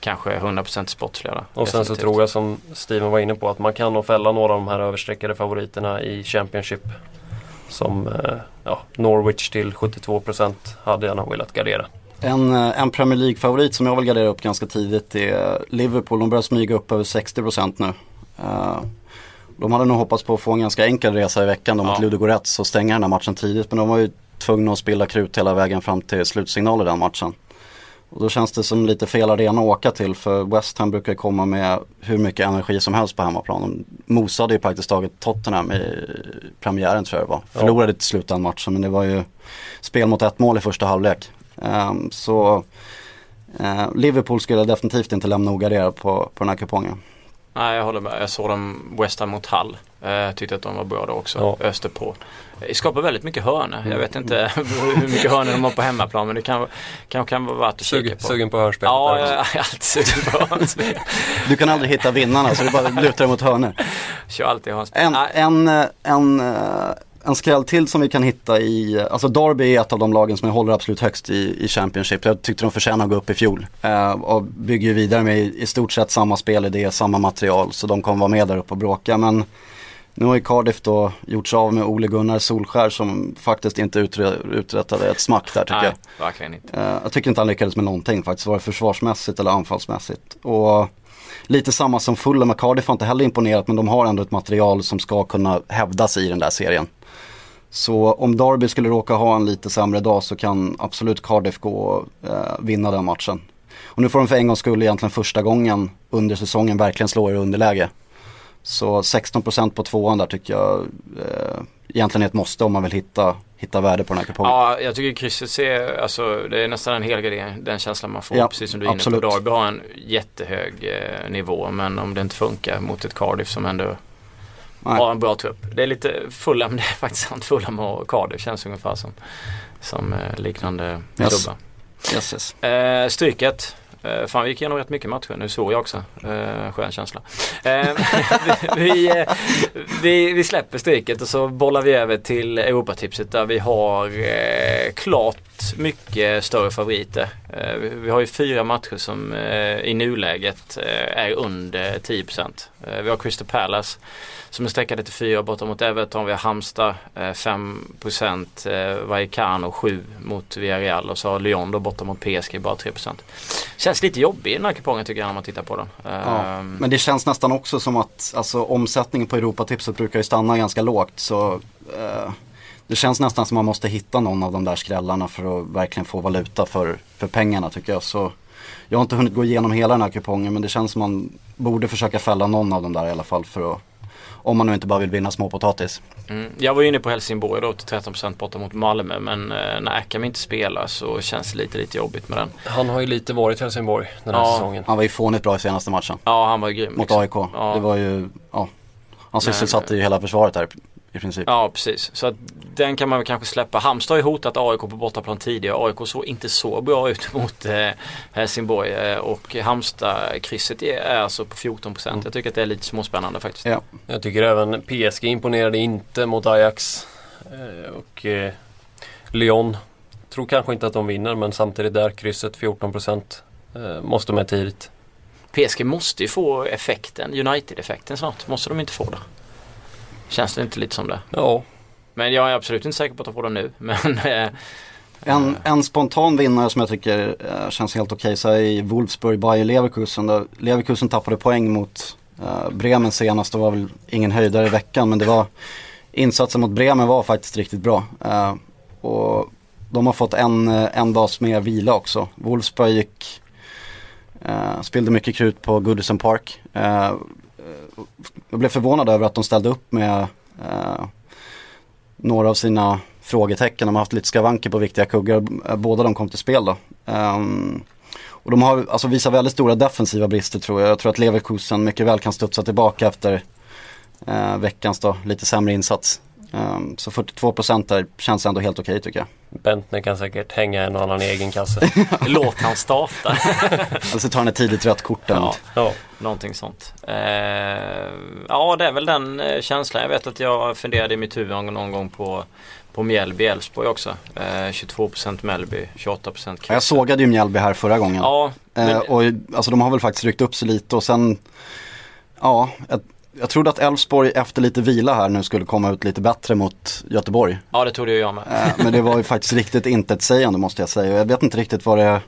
kanske 0.00 0.38
100% 0.38 0.86
sportsliga. 0.86 1.34
då. 1.34 1.60
och 1.60 1.68
sen 1.68 1.72
så 1.84 1.92
Definitivt. 1.92 2.00
tror 2.02 2.22
jag 2.22 2.28
som 2.30 2.60
Steven 2.72 3.10
var 3.10 3.18
inne 3.18 3.34
på 3.34 3.48
att 3.48 3.58
man 3.58 3.72
kan 3.72 3.92
nog 3.92 4.06
fälla 4.06 4.32
några 4.32 4.52
av 4.54 4.60
de 4.60 4.68
här 4.68 4.80
överstreckade 4.80 5.34
favoriterna 5.34 6.02
i 6.02 6.24
Championship. 6.24 6.82
Som 7.68 8.06
eh, 8.08 8.34
ja, 8.64 8.80
Norwich 8.96 9.50
till 9.50 9.72
72% 9.72 10.54
hade 10.84 11.06
jag 11.06 11.16
nog 11.16 11.30
velat 11.30 11.52
gardera. 11.52 11.86
En, 12.20 12.54
eh, 12.54 12.80
en 12.80 12.90
Premier 12.90 13.18
League-favorit 13.18 13.74
som 13.74 13.86
jag 13.86 13.96
vill 13.96 14.04
gardera 14.04 14.28
upp 14.28 14.40
ganska 14.40 14.66
tidigt 14.66 15.14
är 15.14 15.64
Liverpool. 15.68 16.20
De 16.20 16.30
börjar 16.30 16.42
smyga 16.42 16.74
upp 16.74 16.92
över 16.92 17.04
60% 17.04 17.78
nu. 17.78 17.92
Eh, 18.38 18.78
de 19.56 19.72
hade 19.72 19.84
nog 19.84 19.96
hoppats 19.96 20.22
på 20.22 20.34
att 20.34 20.40
få 20.40 20.52
en 20.52 20.60
ganska 20.60 20.86
enkel 20.86 21.14
resa 21.14 21.42
i 21.42 21.46
veckan 21.46 21.76
då 21.76 21.84
Ja. 21.84 21.88
mot 21.88 22.00
Ludogorets 22.00 22.58
och 22.58 22.66
stänga 22.66 22.94
den 22.94 23.02
här 23.02 23.08
matchen 23.08 23.34
tidigt. 23.34 23.70
Men 23.70 23.78
de 23.78 23.88
var 23.88 23.98
ju 23.98 24.10
tvungna 24.38 24.72
att 24.72 24.78
spilla 24.78 25.06
krut 25.06 25.38
hela 25.38 25.54
vägen 25.54 25.80
fram 25.82 26.02
till 26.02 26.26
slutsignal 26.26 26.80
i 26.82 26.84
den 26.84 26.98
matchen. 26.98 27.32
Och 28.10 28.20
då 28.20 28.28
känns 28.28 28.52
det 28.52 28.62
som 28.62 28.86
lite 28.86 29.06
fel 29.06 29.30
arena 29.30 29.60
att 29.60 29.66
åka 29.66 29.90
till 29.90 30.14
för 30.14 30.44
West 30.44 30.78
Ham 30.78 30.90
brukar 30.90 31.14
komma 31.14 31.44
med 31.46 31.78
hur 32.00 32.18
mycket 32.18 32.46
energi 32.46 32.80
som 32.80 32.94
helst 32.94 33.16
på 33.16 33.22
hemmaplan. 33.22 33.60
De 33.62 34.14
mosade 34.14 34.54
ju 34.54 34.60
praktiskt 34.60 34.88
taget 34.88 35.12
Tottenham 35.20 35.72
i 35.72 35.82
premiären 36.60 37.04
tror 37.04 37.20
jag 37.20 37.28
det 37.28 37.30
var. 37.30 37.42
Förlorade 37.52 37.92
till 37.92 38.02
slut 38.06 38.28
den 38.28 38.42
matchen 38.42 38.72
men 38.72 38.82
det 38.82 38.88
var 38.88 39.02
ju 39.02 39.22
spel 39.80 40.08
mot 40.08 40.22
ett 40.22 40.38
mål 40.38 40.56
i 40.58 40.60
första 40.60 40.86
halvlek. 40.86 41.30
Ehm, 41.62 42.10
så 42.10 42.64
eh, 43.60 43.94
Liverpool 43.94 44.40
skulle 44.40 44.58
jag 44.58 44.68
definitivt 44.68 45.12
inte 45.12 45.26
lämna 45.28 45.50
ogarderad 45.50 45.96
på, 45.96 46.30
på 46.34 46.44
den 46.44 46.48
här 46.48 46.56
kupongen. 46.56 47.02
Nej 47.52 47.76
jag 47.76 47.84
håller 47.84 48.00
med. 48.00 48.22
Jag 48.22 48.30
såg 48.30 48.48
dem 48.48 48.82
West 48.98 49.20
Ham 49.20 49.28
mot 49.30 49.46
Hull. 49.46 49.76
Eh, 50.02 50.34
tyckte 50.34 50.54
att 50.54 50.62
de 50.62 50.76
var 50.76 50.84
bra 50.84 51.06
då 51.06 51.12
också. 51.12 51.38
Ja. 51.60 51.66
Öste 51.66 51.88
på. 51.88 52.14
Eh, 52.60 52.72
skapar 52.72 53.02
väldigt 53.02 53.22
mycket 53.22 53.44
hörnor. 53.44 53.78
Mm. 53.78 53.90
Jag 53.90 53.98
vet 53.98 54.16
inte 54.16 54.52
hur 54.56 55.08
mycket 55.08 55.30
hörnor 55.30 55.52
de 55.52 55.64
har 55.64 55.70
på 55.70 55.82
hemmaplan 55.82 56.26
men 56.26 56.36
det 56.36 56.42
kan, 56.42 56.66
kan, 57.08 57.26
kan 57.26 57.46
vara 57.46 57.56
värt 57.58 57.74
att 57.74 57.80
kika 57.86 58.08
Sug, 58.08 58.18
på. 58.18 58.24
sugen 58.24 58.50
på 58.50 58.58
hörspelet 58.58 58.90
Ja, 58.90 59.18
jag 59.18 59.28
är 59.28 59.58
alltid 59.58 59.82
sugen 59.82 60.24
på 60.32 60.54
hörnspel. 60.54 60.98
Du 61.48 61.56
kan 61.56 61.68
aldrig 61.68 61.90
hitta 61.90 62.10
vinnarna 62.10 62.54
så 62.54 62.64
du 62.64 62.70
bara 62.70 62.88
lutar 62.88 63.18
dig 63.18 63.26
mot 63.26 63.40
hörnor. 63.40 63.72
Kör 64.28 64.44
alltid 64.44 64.72
hörnspel. 64.72 65.02
En, 65.02 65.16
en, 65.34 65.68
eh, 65.68 65.86
en, 66.02 66.40
en 67.24 67.34
skräll 67.34 67.64
till 67.64 67.88
som 67.88 68.00
vi 68.00 68.08
kan 68.08 68.22
hitta 68.22 68.60
i, 68.60 69.00
alltså 69.10 69.28
Derby 69.28 69.76
är 69.76 69.80
ett 69.80 69.92
av 69.92 69.98
de 69.98 70.12
lagen 70.12 70.36
som 70.36 70.48
jag 70.48 70.54
håller 70.54 70.72
absolut 70.72 71.00
högst 71.00 71.30
i, 71.30 71.64
i 71.64 71.68
Championship. 71.68 72.24
Jag 72.24 72.42
tyckte 72.42 72.64
de 72.64 72.70
förtjänar 72.70 73.04
att 73.04 73.10
gå 73.10 73.16
upp 73.16 73.30
i 73.30 73.34
fjol. 73.34 73.66
Eh, 73.82 74.10
och 74.10 74.42
bygger 74.42 74.88
ju 74.88 74.94
vidare 74.94 75.22
med 75.22 75.38
i, 75.38 75.62
i 75.62 75.66
stort 75.66 75.92
sett 75.92 76.10
samma 76.10 76.36
spelidé, 76.36 76.90
samma 76.90 77.18
material. 77.18 77.72
Så 77.72 77.86
de 77.86 78.02
kommer 78.02 78.18
vara 78.18 78.28
med 78.28 78.48
där 78.48 78.56
uppe 78.56 78.74
och 78.74 78.78
bråka. 78.78 79.18
Men 79.18 79.44
nu 80.14 80.26
har 80.26 80.34
ju 80.34 80.40
Cardiff 80.40 80.80
då 80.80 81.12
gjort 81.26 81.48
sig 81.48 81.56
av 81.56 81.74
med 81.74 81.84
Ole 81.84 82.06
Gunnar 82.06 82.38
Solskär 82.38 82.90
som 82.90 83.34
faktiskt 83.40 83.78
inte 83.78 83.98
uträttade 84.52 85.10
ett 85.10 85.20
smack 85.20 85.54
där 85.54 85.60
tycker 85.60 85.74
jag. 85.74 85.84
nej 85.84 85.92
verkligen 86.18 86.54
inte. 86.54 86.80
Eh, 86.80 86.98
jag 87.02 87.12
tycker 87.12 87.30
inte 87.30 87.40
han 87.40 87.48
lyckades 87.48 87.76
med 87.76 87.84
någonting 87.84 88.22
faktiskt, 88.22 88.46
vare 88.46 88.60
försvarsmässigt 88.60 89.40
eller 89.40 89.50
anfallsmässigt. 89.50 90.36
Och 90.42 90.88
lite 91.50 91.72
samma 91.72 92.00
som 92.00 92.16
Fulham 92.16 92.50
och 92.50 92.60
Cardiff 92.60 92.86
har 92.86 92.94
inte 92.94 93.04
heller 93.04 93.24
imponerat 93.24 93.66
men 93.66 93.76
de 93.76 93.88
har 93.88 94.06
ändå 94.06 94.22
ett 94.22 94.30
material 94.30 94.82
som 94.82 94.98
ska 94.98 95.24
kunna 95.24 95.60
hävda 95.68 96.08
sig 96.08 96.26
i 96.26 96.28
den 96.28 96.38
där 96.38 96.50
serien. 96.50 96.86
Så 97.70 98.12
om 98.12 98.36
Derby 98.36 98.68
skulle 98.68 98.88
råka 98.88 99.14
ha 99.14 99.36
en 99.36 99.46
lite 99.46 99.70
sämre 99.70 100.00
dag 100.00 100.22
så 100.22 100.36
kan 100.36 100.76
absolut 100.78 101.22
Cardiff 101.22 101.58
gå 101.58 101.70
och 101.70 102.28
eh, 102.28 102.54
vinna 102.60 102.90
den 102.90 103.04
matchen. 103.04 103.40
Och 103.82 104.02
nu 104.02 104.08
får 104.08 104.18
de 104.18 104.28
för 104.28 104.36
en 104.36 104.46
gångs 104.46 104.58
skull 104.58 104.82
egentligen 104.82 105.10
första 105.10 105.42
gången 105.42 105.90
under 106.10 106.36
säsongen 106.36 106.76
verkligen 106.76 107.08
slå 107.08 107.30
i 107.30 107.34
underläge. 107.34 107.88
Så 108.62 109.00
16% 109.00 109.70
på 109.70 109.82
tvåan 109.82 110.18
där 110.18 110.26
tycker 110.26 110.52
jag 110.52 110.80
eh, 111.18 111.62
egentligen 111.88 112.22
är 112.22 112.26
ett 112.26 112.32
måste 112.32 112.64
om 112.64 112.72
man 112.72 112.82
vill 112.82 112.92
hitta, 112.92 113.36
hitta 113.60 113.80
värde 113.80 114.04
på 114.04 114.14
den 114.14 114.18
här 114.18 114.24
kupongen. 114.26 114.52
Ja, 114.52 114.80
jag 114.80 114.94
tycker 114.94 115.16
krysset 115.20 115.50
ser, 115.50 115.98
alltså 115.98 116.36
det 116.50 116.64
är 116.64 116.68
nästan 116.68 116.94
en 116.94 117.02
helgardering, 117.02 117.64
den 117.64 117.78
känslan 117.78 118.12
man 118.12 118.22
får. 118.22 118.36
Ja, 118.36 118.48
precis 118.48 118.70
som 118.70 118.80
du 118.80 118.86
är 118.86 118.90
inne 118.92 119.20
på. 119.20 119.30
Derby 119.30 119.50
har 119.50 119.66
en 119.66 119.82
jättehög 119.96 120.74
eh, 120.82 121.30
nivå 121.30 121.70
men 121.70 121.98
om 121.98 122.14
det 122.14 122.20
inte 122.20 122.36
funkar 122.36 122.80
mot 122.80 123.04
ett 123.04 123.14
Cardiff 123.14 123.48
som 123.48 123.66
ändå 123.66 123.96
Nej. 124.80 124.98
har 124.98 125.10
en 125.10 125.18
bra 125.18 125.34
trupp. 125.34 125.56
Det 125.74 125.82
är 125.82 125.86
lite 125.86 126.14
Fulham, 126.30 126.70
det 126.76 126.82
är 126.82 126.94
faktiskt 126.94 127.28
sant. 127.28 127.44
Fulham 127.44 127.78
och 127.78 128.08
Cardiff 128.08 128.40
känns 128.40 128.66
ungefär 128.66 128.94
som, 128.94 129.12
som 129.80 130.12
eh, 130.12 130.38
liknande 130.40 131.00
Yes. 131.20 131.28
klubbar. 131.44 131.58
Yes, 132.14 132.32
yes. 132.32 132.62
Eh, 132.62 133.08
stryket. 133.08 133.76
Eh, 134.02 134.26
fan 134.26 134.44
vi 134.44 134.50
gick 134.50 134.60
igenom 134.62 134.78
rätt 134.78 134.88
mycket 134.88 135.10
matcher. 135.10 135.36
Nu 135.38 135.48
såg 135.48 135.72
jag 135.72 135.80
också. 135.80 136.04
Eh, 136.24 136.72
skön 136.72 136.92
känsla. 136.92 137.22
Eh, 137.64 137.88
vi, 138.76 139.08
eh, 139.08 139.28
vi, 140.02 140.32
vi 140.32 140.44
släpper 140.44 140.78
stryket 140.78 141.22
och 141.22 141.28
så 141.28 141.48
bollar 141.48 141.82
vi 141.82 141.92
över 141.92 142.16
till 142.16 142.58
Europatipset 142.58 143.32
där 143.32 143.46
vi 143.46 143.58
har 143.58 144.06
eh, 144.06 144.92
klart 144.94 145.76
mycket 145.76 146.44
större 146.44 146.70
favoriter. 146.70 147.28
Eh, 147.52 147.74
vi, 147.76 148.10
har 148.10 148.20
ju 148.20 148.26
fyra 148.26 148.64
matcher 148.64 148.96
som 148.96 149.32
eh, 149.32 149.78
i 149.80 149.94
nuläget 149.94 150.78
eh, 150.82 151.24
är 151.24 151.32
under 151.32 151.98
10%. 151.98 152.68
Eh, 152.86 153.02
vi 153.02 153.10
har 153.10 153.16
Crystal 153.16 153.46
Palace 153.46 153.98
som 154.50 154.64
är 154.64 154.68
sträckade 154.68 155.02
till 155.02 155.12
4 155.12 155.42
borta 155.42 155.64
mot 155.64 155.82
Everton. 155.82 156.24
Vi 156.24 156.32
har 156.32 156.38
Halmstad 156.38 156.94
eh, 157.14 157.20
5% 157.20 158.46
eh, 158.64 159.04
Vallecano 159.04 159.72
7 159.72 160.04
mot 160.24 160.56
Villarreal 160.56 161.10
och 161.10 161.18
så 161.18 161.30
har 161.30 161.40
Lyon 161.40 161.70
då 161.70 161.78
borta 161.78 162.04
mot 162.04 162.20
PSG 162.20 162.60
bara 162.60 162.74
3%. 162.74 163.12
Känns 163.76 164.02
lite 164.02 164.20
jobbig 164.20 164.56
den 164.56 164.64
här 164.64 164.72
kupongen 164.72 165.04
tycker 165.04 165.20
jag 165.20 165.26
när 165.26 165.34
man 165.34 165.42
tittar 165.42 165.62
på 165.62 165.76
den. 165.76 165.88
Ja, 166.02 166.50
Ehm, 166.60 166.76
men 166.80 166.90
det 166.90 166.98
känns 166.98 167.26
nästan 167.26 167.52
också 167.52 167.80
som 167.80 167.96
att 167.96 168.32
alltså, 168.36 168.64
omsättningen 168.64 169.28
på 169.28 169.36
Europatipset 169.36 169.96
brukar 169.96 170.18
ju 170.18 170.22
stanna 170.22 170.58
ganska 170.58 170.82
lågt. 170.82 171.12
Så 171.16 171.60
eh, 171.98 172.32
det 172.90 172.96
känns 172.96 173.20
nästan 173.20 173.46
som 173.46 173.54
att 173.56 173.58
man 173.58 173.64
måste 173.64 173.88
hitta 173.88 174.20
någon 174.20 174.42
av 174.42 174.52
de 174.52 174.64
där 174.64 174.76
skrällarna 174.76 175.28
för 175.28 175.60
att 175.60 175.66
verkligen 175.66 176.04
få 176.04 176.20
valuta 176.20 176.66
för, 176.66 176.98
för 177.16 177.26
pengarna 177.26 177.70
tycker 177.70 177.92
jag. 177.92 178.02
Så 178.02 178.32
jag 178.88 178.98
har 178.98 179.02
inte 179.02 179.16
hunnit 179.16 179.34
gå 179.34 179.44
igenom 179.44 179.72
hela 179.72 179.94
den 179.94 180.02
här 180.02 180.10
kupongen 180.10 180.52
men 180.52 180.62
det 180.62 180.68
känns 180.68 180.92
som 180.92 181.00
man 181.00 181.32
borde 181.56 181.88
försöka 181.88 182.18
fälla 182.18 182.46
någon 182.46 182.72
av 182.72 182.82
dem 182.82 182.92
där 182.92 183.06
i 183.06 183.10
alla 183.10 183.22
fall 183.24 183.44
för 183.44 183.72
att 183.72 183.78
om 184.42 184.56
man 184.58 184.66
nu 184.66 184.74
inte 184.74 184.86
bara 184.86 184.98
vill 184.98 185.10
vinna 185.10 185.30
småpotatis. 185.30 186.02
Mm. 186.28 186.50
Jag 186.58 186.74
var 186.74 186.82
inne 186.82 187.00
på 187.00 187.10
Helsingborg 187.10 187.60
då 187.60 187.72
till 187.72 187.86
13% 187.98 188.36
borta 188.36 188.58
mot 188.58 188.72
Malmö 188.72 189.18
men 189.20 189.52
eh, 189.52 189.80
när 189.80 189.96
Akam 189.98 190.24
inte 190.24 190.38
spelar 190.38 190.86
så 190.86 191.20
känns 191.20 191.52
det 191.52 191.58
lite, 191.58 191.78
lite 191.78 191.96
jobbigt 191.98 192.28
med 192.28 192.38
den. 192.38 192.48
Han 192.64 192.88
har 192.88 193.00
ju 193.00 193.06
lite 193.06 193.32
varit 193.32 193.60
i 193.60 193.64
Helsingborg 193.64 194.06
den 194.24 194.34
här 194.34 194.42
Ja. 194.42 194.52
säsongen. 194.52 194.84
Han 194.86 194.96
var 194.96 195.02
ju 195.02 195.08
fånigt 195.08 195.42
bra 195.42 195.56
i 195.56 195.58
senaste 195.58 195.90
matchen 195.90 196.18
Ja 196.24 196.46
han 196.46 196.60
var 196.60 196.68
ju 196.68 196.74
grym. 196.74 196.92
mot 196.96 196.98
liksom. 197.10 197.20
AIK. 197.20 197.50
Ja. 197.54 197.72
Det 197.74 197.80
var 197.80 197.96
ju, 197.96 198.28
ja. 198.52 198.68
Han 199.30 199.40
sysselsatte 199.40 199.94
ju 199.96 200.02
hela 200.02 200.20
försvaret 200.20 200.54
där 200.54 200.68
i 201.12 201.18
princip. 201.18 201.44
Ja 201.46 201.70
precis, 201.74 202.10
så 202.14 202.26
att 202.26 202.34
den 202.74 202.96
kan 202.96 203.08
man 203.08 203.18
väl 203.18 203.26
kanske 203.26 203.46
släppa. 203.46 203.78
Halmstad 203.78 204.14
har 204.14 204.18
ju 204.18 204.22
hotat 204.22 204.56
AIK 204.56 204.80
på 204.80 204.86
bortaplan 204.86 205.36
tidigare. 205.36 205.76
AIK 205.86 206.08
såg 206.08 206.24
inte 206.24 206.48
så 206.48 206.80
bra 206.80 207.10
ut 207.10 207.32
mot 207.34 207.64
eh, 207.64 207.88
Helsingborg 208.32 208.90
eh, 208.90 209.18
och 209.18 209.54
Halmstad-krysset 209.54 210.82
är 210.82 211.00
är 211.00 211.20
alltså 211.20 211.44
på 211.44 211.56
14%. 211.56 212.08
Mm. 212.08 212.20
Jag 212.24 212.32
tycker 212.32 212.48
att 212.48 212.54
det 212.54 212.62
är 212.62 212.66
lite 212.66 212.84
småspännande 212.84 213.40
faktiskt. 213.40 213.66
Ja. 213.66 213.80
Jag 214.06 214.22
tycker 214.22 214.42
även 214.42 214.82
PSG 214.82 215.24
imponerade 215.24 215.78
inte 215.78 216.26
mot 216.26 216.46
Ajax. 216.46 217.06
Eh, 217.52 217.90
och 217.90 218.26
eh, 218.26 218.52
Lyon. 219.32 219.76
Tror 220.28 220.46
kanske 220.46 220.72
inte 220.72 220.86
att 220.86 220.92
de 220.92 221.06
vinner 221.06 221.34
men 221.34 221.52
samtidigt 221.52 221.94
där 221.94 222.10
krysset 222.10 222.58
14% 222.58 223.22
eh, 223.74 224.02
måste 224.02 224.32
med 224.32 224.48
tidigt. 224.48 224.90
PSG 225.52 225.84
måste 225.84 226.22
ju 226.22 226.28
få 226.28 226.64
effekten, 226.64 227.48
United-effekten 227.48 228.16
snart. 228.16 228.48
Måste 228.48 228.68
de 228.68 228.80
inte 228.80 228.92
få 228.92 229.04
det? 229.04 229.18
Känns 230.30 230.54
det 230.54 230.62
inte 230.62 230.80
lite 230.80 230.94
som 230.94 231.06
det? 231.08 231.20
Ja, 231.30 231.62
Men 232.14 232.32
jag 232.32 232.50
är 232.50 232.54
absolut 232.54 232.84
inte 232.84 232.96
säker 232.96 233.14
på 233.14 233.22
att 233.22 233.24
de 233.24 233.34
får 233.34 233.42
det 233.42 233.48
nu. 233.48 233.70
Men 233.78 234.18
eh, 234.18 234.48
En, 235.24 235.56
en 235.64 235.82
spontan 235.82 236.36
vinnare 236.36 236.70
som 236.70 236.80
jag 236.80 236.88
tycker 236.88 237.36
eh, 237.40 237.70
känns 237.70 237.94
helt 237.94 238.12
okej 238.12 238.36
så 238.36 238.48
är 238.48 238.82
Wolfsburg 238.82 239.38
Bayer 239.38 239.64
Leverkusen. 239.64 240.26
Där 240.26 240.44
Leverkusen 240.58 241.08
tappade 241.08 241.36
poäng 241.36 241.72
mot 241.72 242.16
eh, 242.42 242.70
Bremen 242.70 243.12
senast. 243.12 243.52
Det 243.52 243.58
var 243.58 243.70
väl 243.70 243.88
ingen 244.08 244.30
höjdare 244.30 244.66
i 244.66 244.70
veckan 244.70 245.08
men 245.08 245.18
det 245.18 245.24
var 245.24 245.46
insatsen 246.12 246.60
mot 246.60 246.70
Bremen 246.70 247.06
var 247.06 247.22
faktiskt 247.22 247.56
riktigt 247.56 247.80
bra. 247.80 248.04
Eh, 248.24 248.54
och 249.00 249.50
de 249.90 250.06
har 250.06 250.12
fått 250.12 250.34
en, 250.34 250.68
eh, 250.68 250.98
en 250.98 251.12
dags 251.12 251.40
mer 251.40 251.60
vila 251.60 251.94
också. 251.94 252.28
Wolfsburg 252.34 252.90
gick, 252.90 253.40
eh, 254.40 254.80
spillde 254.82 255.10
mycket 255.10 255.36
krut 255.36 255.62
på 255.62 255.80
Goodison 255.80 256.18
Park. 256.18 256.60
Eh, 256.72 257.12
jag 258.50 258.58
blev 258.58 258.68
förvånad 258.68 259.08
över 259.08 259.26
att 259.26 259.34
de 259.34 259.44
ställde 259.44 259.68
upp 259.68 259.92
med 259.92 260.26
eh, 260.62 261.04
några 262.16 262.50
av 262.50 262.54
sina 262.54 263.00
frågetecken. 263.20 263.86
De 263.86 263.94
har 263.94 264.00
haft 264.00 264.12
lite 264.12 264.28
skavanker 264.28 264.70
på 264.70 264.78
viktiga 264.78 265.06
kuggar. 265.06 265.42
Eh, 265.68 265.76
Båda 265.76 266.02
de 266.02 266.14
kom 266.14 266.28
till 266.28 266.38
spel 266.38 266.64
då. 266.64 266.76
Ehm, 267.06 267.82
och 268.22 268.50
de 268.50 268.62
har 268.62 268.86
alltså 268.90 269.08
visat 269.08 269.32
väldigt 269.32 269.52
stora 269.52 269.74
defensiva 269.74 270.28
brister 270.28 270.58
tror 270.58 270.80
jag. 270.80 270.90
Jag 270.90 270.98
tror 270.98 271.10
att 271.10 271.18
Leverkusen 271.18 271.84
mycket 271.84 272.06
väl 272.06 272.18
kan 272.18 272.32
studsa 272.32 272.62
tillbaka 272.62 273.06
efter 273.08 273.42
eh, 274.26 274.56
veckans 274.56 274.98
då, 274.98 275.16
lite 275.24 275.46
sämre 275.46 275.72
insats. 275.72 276.20
Ehm, 276.52 276.96
så 276.96 277.10
42% 277.10 277.88
där 277.88 278.06
känns 278.18 278.46
ändå 278.46 278.60
helt 278.60 278.78
okej 278.78 279.00
tycker 279.00 279.18
jag. 279.18 279.28
Bentner 279.62 280.00
kan 280.00 280.16
säkert 280.18 280.52
hänga 280.52 280.82
en 280.82 280.96
och 280.96 281.02
annan 281.02 281.20
egen 281.20 281.50
kasse. 281.50 281.90
låt 282.26 282.60
han 282.60 282.76
starta. 282.76 283.36
Eller 283.70 284.18
så 284.18 284.28
tar 284.28 284.40
han 284.40 284.48
ett 284.48 284.54
tidigt 284.54 284.86
rött 284.86 285.02
kort. 285.02 285.20
Ja. 285.26 285.54
Ja, 285.74 285.92
Någonting 286.20 286.54
sånt. 286.54 286.92
Eh, 287.02 287.14
ja 288.48 288.76
det 288.78 288.84
är 288.84 288.92
väl 288.92 289.06
den 289.06 289.40
eh, 289.40 289.60
känslan. 289.60 290.02
Jag 290.02 290.08
vet 290.08 290.26
att 290.26 290.40
jag 290.40 290.76
funderade 290.76 291.14
i 291.14 291.16
mitt 291.16 291.36
huvud 291.36 291.50
någon, 291.50 291.74
någon 291.74 291.92
gång 291.92 292.08
på 292.08 292.44
på 292.92 293.02
Mjällby 293.02 293.46
Elfsborg 293.46 293.88
också. 293.88 294.16
Eh, 294.34 294.42
22% 294.42 295.38
Mjällby, 295.42 295.88
28% 295.96 296.56
Kryss. 296.56 296.70
Jag 296.70 296.82
sågade 296.82 297.22
ju 297.22 297.26
Mjällby 297.26 297.58
här 297.58 297.74
förra 297.74 297.98
gången. 297.98 298.22
Ja, 298.22 298.52
men, 298.74 298.88
Eh, 298.88 298.98
och 298.98 299.22
alltså 299.54 299.70
de 299.70 299.80
har 299.80 299.90
väl 299.90 300.00
faktiskt 300.00 300.24
ryckt 300.24 300.40
upp 300.40 300.54
sig 300.54 300.68
lite 300.68 300.96
och 300.96 301.02
sen, 301.02 301.38
ja, 302.40 302.70
jag, 302.88 303.00
jag 303.40 303.48
trodde 303.48 303.70
att 303.70 303.78
Elfsborg 303.78 304.30
efter 304.30 304.62
lite 304.62 304.80
vila 304.80 305.14
här 305.14 305.28
nu 305.28 305.42
skulle 305.42 305.64
komma 305.64 305.90
ut 305.90 306.04
lite 306.04 306.20
bättre 306.20 306.54
mot 306.54 307.04
Göteborg. 307.10 307.58
ja 307.70 307.84
det 307.84 307.90
trodde 307.90 308.12
jag 308.12 308.34
med. 308.34 308.44
Eh, 308.50 308.84
men 308.84 308.92
det 308.92 309.00
var 309.02 309.16
ju 309.16 309.22
faktiskt 309.34 309.52
riktigt 309.52 309.86
intetsägande 309.86 310.58
måste 310.58 310.82
jag 310.82 310.88
säga. 310.88 311.18
Jag 311.18 311.24
vet 311.24 311.42
inte 311.42 311.56
riktigt 311.56 311.86
vad 311.86 311.98
det. 311.98 312.20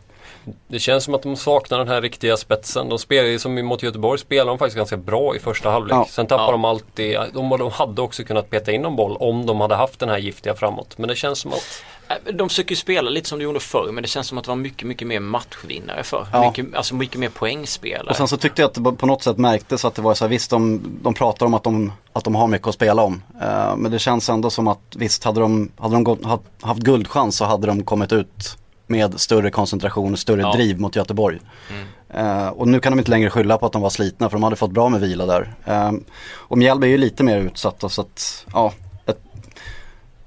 Det 0.68 0.78
känns 0.78 1.04
som 1.04 1.14
att 1.14 1.22
de 1.22 1.36
saknar 1.36 1.78
den 1.78 1.88
här 1.88 2.02
riktiga 2.02 2.36
spetsen. 2.36 2.88
De 2.88 2.98
spelar 2.98 3.38
som 3.38 3.66
mot 3.66 3.82
Göteborg 3.82 4.18
spelar 4.18 4.46
de 4.46 4.58
faktiskt 4.58 4.76
ganska 4.76 4.96
bra 4.96 5.36
i 5.36 5.38
första 5.38 5.70
halvlek. 5.70 5.94
Ja. 5.94 6.06
Sen 6.10 6.26
tappar 6.26 6.44
Ja. 6.44 6.50
de 6.52 6.64
alltid, 6.64 7.18
de, 7.34 7.48
de 7.58 7.70
hade 7.70 8.02
också 8.02 8.24
kunnat 8.24 8.50
peta 8.50 8.72
in 8.72 8.84
en 8.84 8.96
boll 8.96 9.16
om 9.16 9.46
de 9.46 9.60
hade 9.60 9.74
haft 9.74 9.98
den 9.98 10.08
här 10.08 10.18
giftiga 10.18 10.54
framåt. 10.54 10.98
Men 10.98 11.08
det 11.08 11.16
känns 11.16 11.38
som 11.38 11.52
att 11.52 11.82
Eh, 12.08 12.34
De 12.34 12.48
försöker 12.48 12.74
spela 12.74 13.10
lite 13.10 13.28
som 13.28 13.38
de 13.38 13.44
gjorde 13.44 13.60
förr 13.60 13.90
men 13.92 14.02
det 14.02 14.08
känns 14.08 14.26
som 14.26 14.38
att 14.38 14.44
det 14.44 14.50
var 14.50 14.56
mycket, 14.56 14.88
mycket 14.88 15.08
mer 15.08 15.20
matchvinnare 15.20 16.02
förr. 16.02 16.26
Ja. 16.32 16.46
Mycket, 16.46 16.74
alltså 16.74 16.94
mycket 16.94 17.20
mer 17.20 17.28
poängspelare. 17.28 18.10
Och 18.10 18.16
sen 18.16 18.28
så 18.28 18.36
tyckte 18.36 18.62
jag 18.62 18.68
att 18.68 18.74
det 18.74 18.92
på 18.92 19.06
något 19.06 19.22
sätt 19.22 19.38
märktes 19.38 19.84
att 19.84 19.94
det 19.94 20.02
var 20.02 20.14
så 20.14 20.24
här, 20.24 20.28
visst 20.30 20.50
de, 20.50 20.82
de 21.02 21.14
pratar 21.14 21.46
om 21.46 21.54
att 21.54 21.64
de, 21.64 21.92
att 22.12 22.24
de 22.24 22.34
har 22.34 22.46
mycket 22.46 22.68
att 22.68 22.74
spela 22.74 23.02
om. 23.02 23.22
Eh, 23.42 23.76
men 23.76 23.92
det 23.92 23.98
känns 23.98 24.28
ändå 24.28 24.50
som 24.50 24.68
att 24.68 24.80
visst 24.96 25.24
hade 25.24 25.40
de, 25.40 25.70
hade 25.78 25.94
de 25.94 26.04
gått, 26.04 26.24
haft, 26.24 26.42
haft 26.62 26.80
guldchans 26.80 27.36
så 27.36 27.44
hade 27.44 27.66
de 27.66 27.84
kommit 27.84 28.12
ut 28.12 28.56
med 28.86 29.20
större 29.20 29.50
koncentration 29.50 30.12
och 30.12 30.18
större 30.18 30.40
Ja. 30.40 30.52
driv 30.52 30.80
mot 30.80 30.96
Göteborg. 30.96 31.40
Mm. 31.70 31.86
Eh, 32.26 32.48
och 32.48 32.68
nu 32.68 32.80
kan 32.80 32.92
de 32.92 32.98
inte 32.98 33.10
längre 33.10 33.30
skylla 33.30 33.58
på 33.58 33.66
att 33.66 33.72
de 33.72 33.82
var 33.82 33.90
slitna 33.90 34.28
för 34.28 34.36
de 34.36 34.42
hade 34.42 34.56
fått 34.56 34.70
bra 34.70 34.88
med 34.88 35.00
vila 35.00 35.26
där. 35.26 35.54
Eh, 35.64 35.92
och 36.32 36.58
Mjällby 36.58 36.86
är 36.86 36.90
ju 36.90 36.98
lite 36.98 37.24
mer 37.24 37.38
utsatta 37.38 37.88
så 37.88 38.00
att 38.00 38.46
ja, 38.52 38.72
ett, 39.06 39.18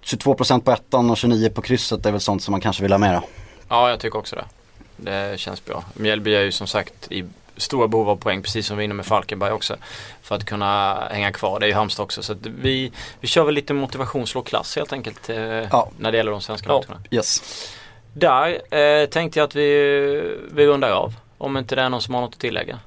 22% 0.04 0.62
på 0.62 0.72
ettan 0.72 1.10
och 1.10 1.16
29% 1.16 1.50
på 1.50 1.62
krysset 1.62 2.06
är 2.06 2.12
väl 2.12 2.22
sånt 2.22 2.44
som 2.44 2.52
man 2.52 2.62
kanske 2.62 2.84
vill 2.84 2.92
ha 2.92 2.98
mera. 3.00 3.24
Ja, 3.70 3.90
jag 3.90 4.00
tycker 4.00 4.20
också 4.20 4.36
det. 4.36 4.46
Det 4.98 5.40
känns 5.40 5.66
bra. 5.66 5.84
Mjällby 5.94 6.36
är 6.36 6.42
ju 6.42 6.52
som 6.52 6.68
sagt 6.68 7.12
i 7.12 7.26
stora 7.58 7.88
behov 7.88 8.10
av 8.10 8.16
poäng 8.16 8.42
precis 8.42 8.68
som 8.68 8.78
vi 8.78 8.84
är 8.84 8.86
inne 8.86 8.94
med 8.94 9.06
Falkenberg 9.06 9.52
också. 9.52 9.76
För 10.22 10.36
att 10.36 10.46
kunna 10.46 11.00
hänga 11.12 11.32
kvar. 11.32 11.60
Det 11.60 11.66
är 11.66 11.68
ju 11.68 11.74
Halmstad 11.74 12.04
också. 12.04 12.24
Så 12.24 12.32
att 12.34 12.46
vi, 12.46 12.92
vi 13.20 13.28
kör 13.28 13.44
väl 13.44 13.54
lite 13.56 13.74
motivation 13.74 14.28
slå 14.28 14.42
klass 14.42 14.76
helt 14.76 14.94
enkelt. 14.94 15.30
Eh, 15.30 15.38
Ja. 15.38 15.90
När 15.98 16.12
det 16.12 16.18
gäller 16.18 16.32
de 16.32 16.42
svenska 16.42 16.70
Ja. 16.70 16.84
matcherna. 16.88 17.04
Yes. 17.12 17.42
Där 18.18 18.76
eh, 18.76 19.06
tänkte 19.06 19.40
jag 19.40 19.48
att 19.48 19.56
vi, 19.56 20.38
vi 20.52 20.68
rundar 20.68 20.92
av. 20.92 21.14
Om 21.38 21.58
inte 21.58 21.76
det 21.76 21.82
är 21.82 21.90
någon 21.90 22.02
som 22.02 22.14
har 22.14 22.22
något 22.22 22.34
att 22.34 22.40
tillägga. 22.40 22.80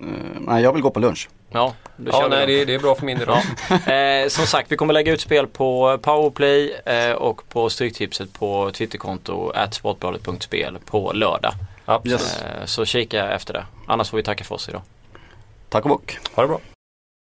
Eh, 0.00 0.06
nej, 0.40 0.62
jag 0.62 0.72
vill 0.72 0.82
gå 0.82 0.90
på 0.90 1.00
lunch. 1.00 1.28
Ja, 1.50 1.74
då 1.96 2.10
ja, 2.12 2.26
nej, 2.30 2.46
det, 2.46 2.64
det 2.64 2.74
är 2.74 2.78
bra 2.78 2.94
för 2.94 3.06
min. 3.06 3.20
Ja. 3.26 3.42
Eh, 3.92 4.28
som 4.28 4.46
sagt, 4.46 4.72
vi 4.72 4.76
kommer 4.76 4.94
lägga 4.94 5.12
ut 5.12 5.20
spel 5.20 5.46
på 5.46 5.98
Powerplay 6.02 6.74
eh, 6.84 7.12
och 7.12 7.48
på 7.48 7.70
Stryktipset 7.70 8.32
på 8.32 8.70
Twitterkonto 8.70 9.52
sportbladet.spel 9.70 10.78
på 10.84 11.12
lördag. 11.12 11.52
Yes. 12.04 12.42
Eh, 12.42 12.64
så 12.64 12.84
kika 12.84 13.28
efter 13.28 13.54
det. 13.54 13.64
Annars 13.86 14.10
får 14.10 14.16
vi 14.16 14.22
tacka 14.22 14.44
för 14.44 14.54
oss 14.54 14.68
idag. 14.68 14.82
Tack 15.68 15.84
och 15.84 15.88
bock. 15.88 16.18
Ha 16.34 16.42
det 16.42 16.48
bra. 16.48 16.60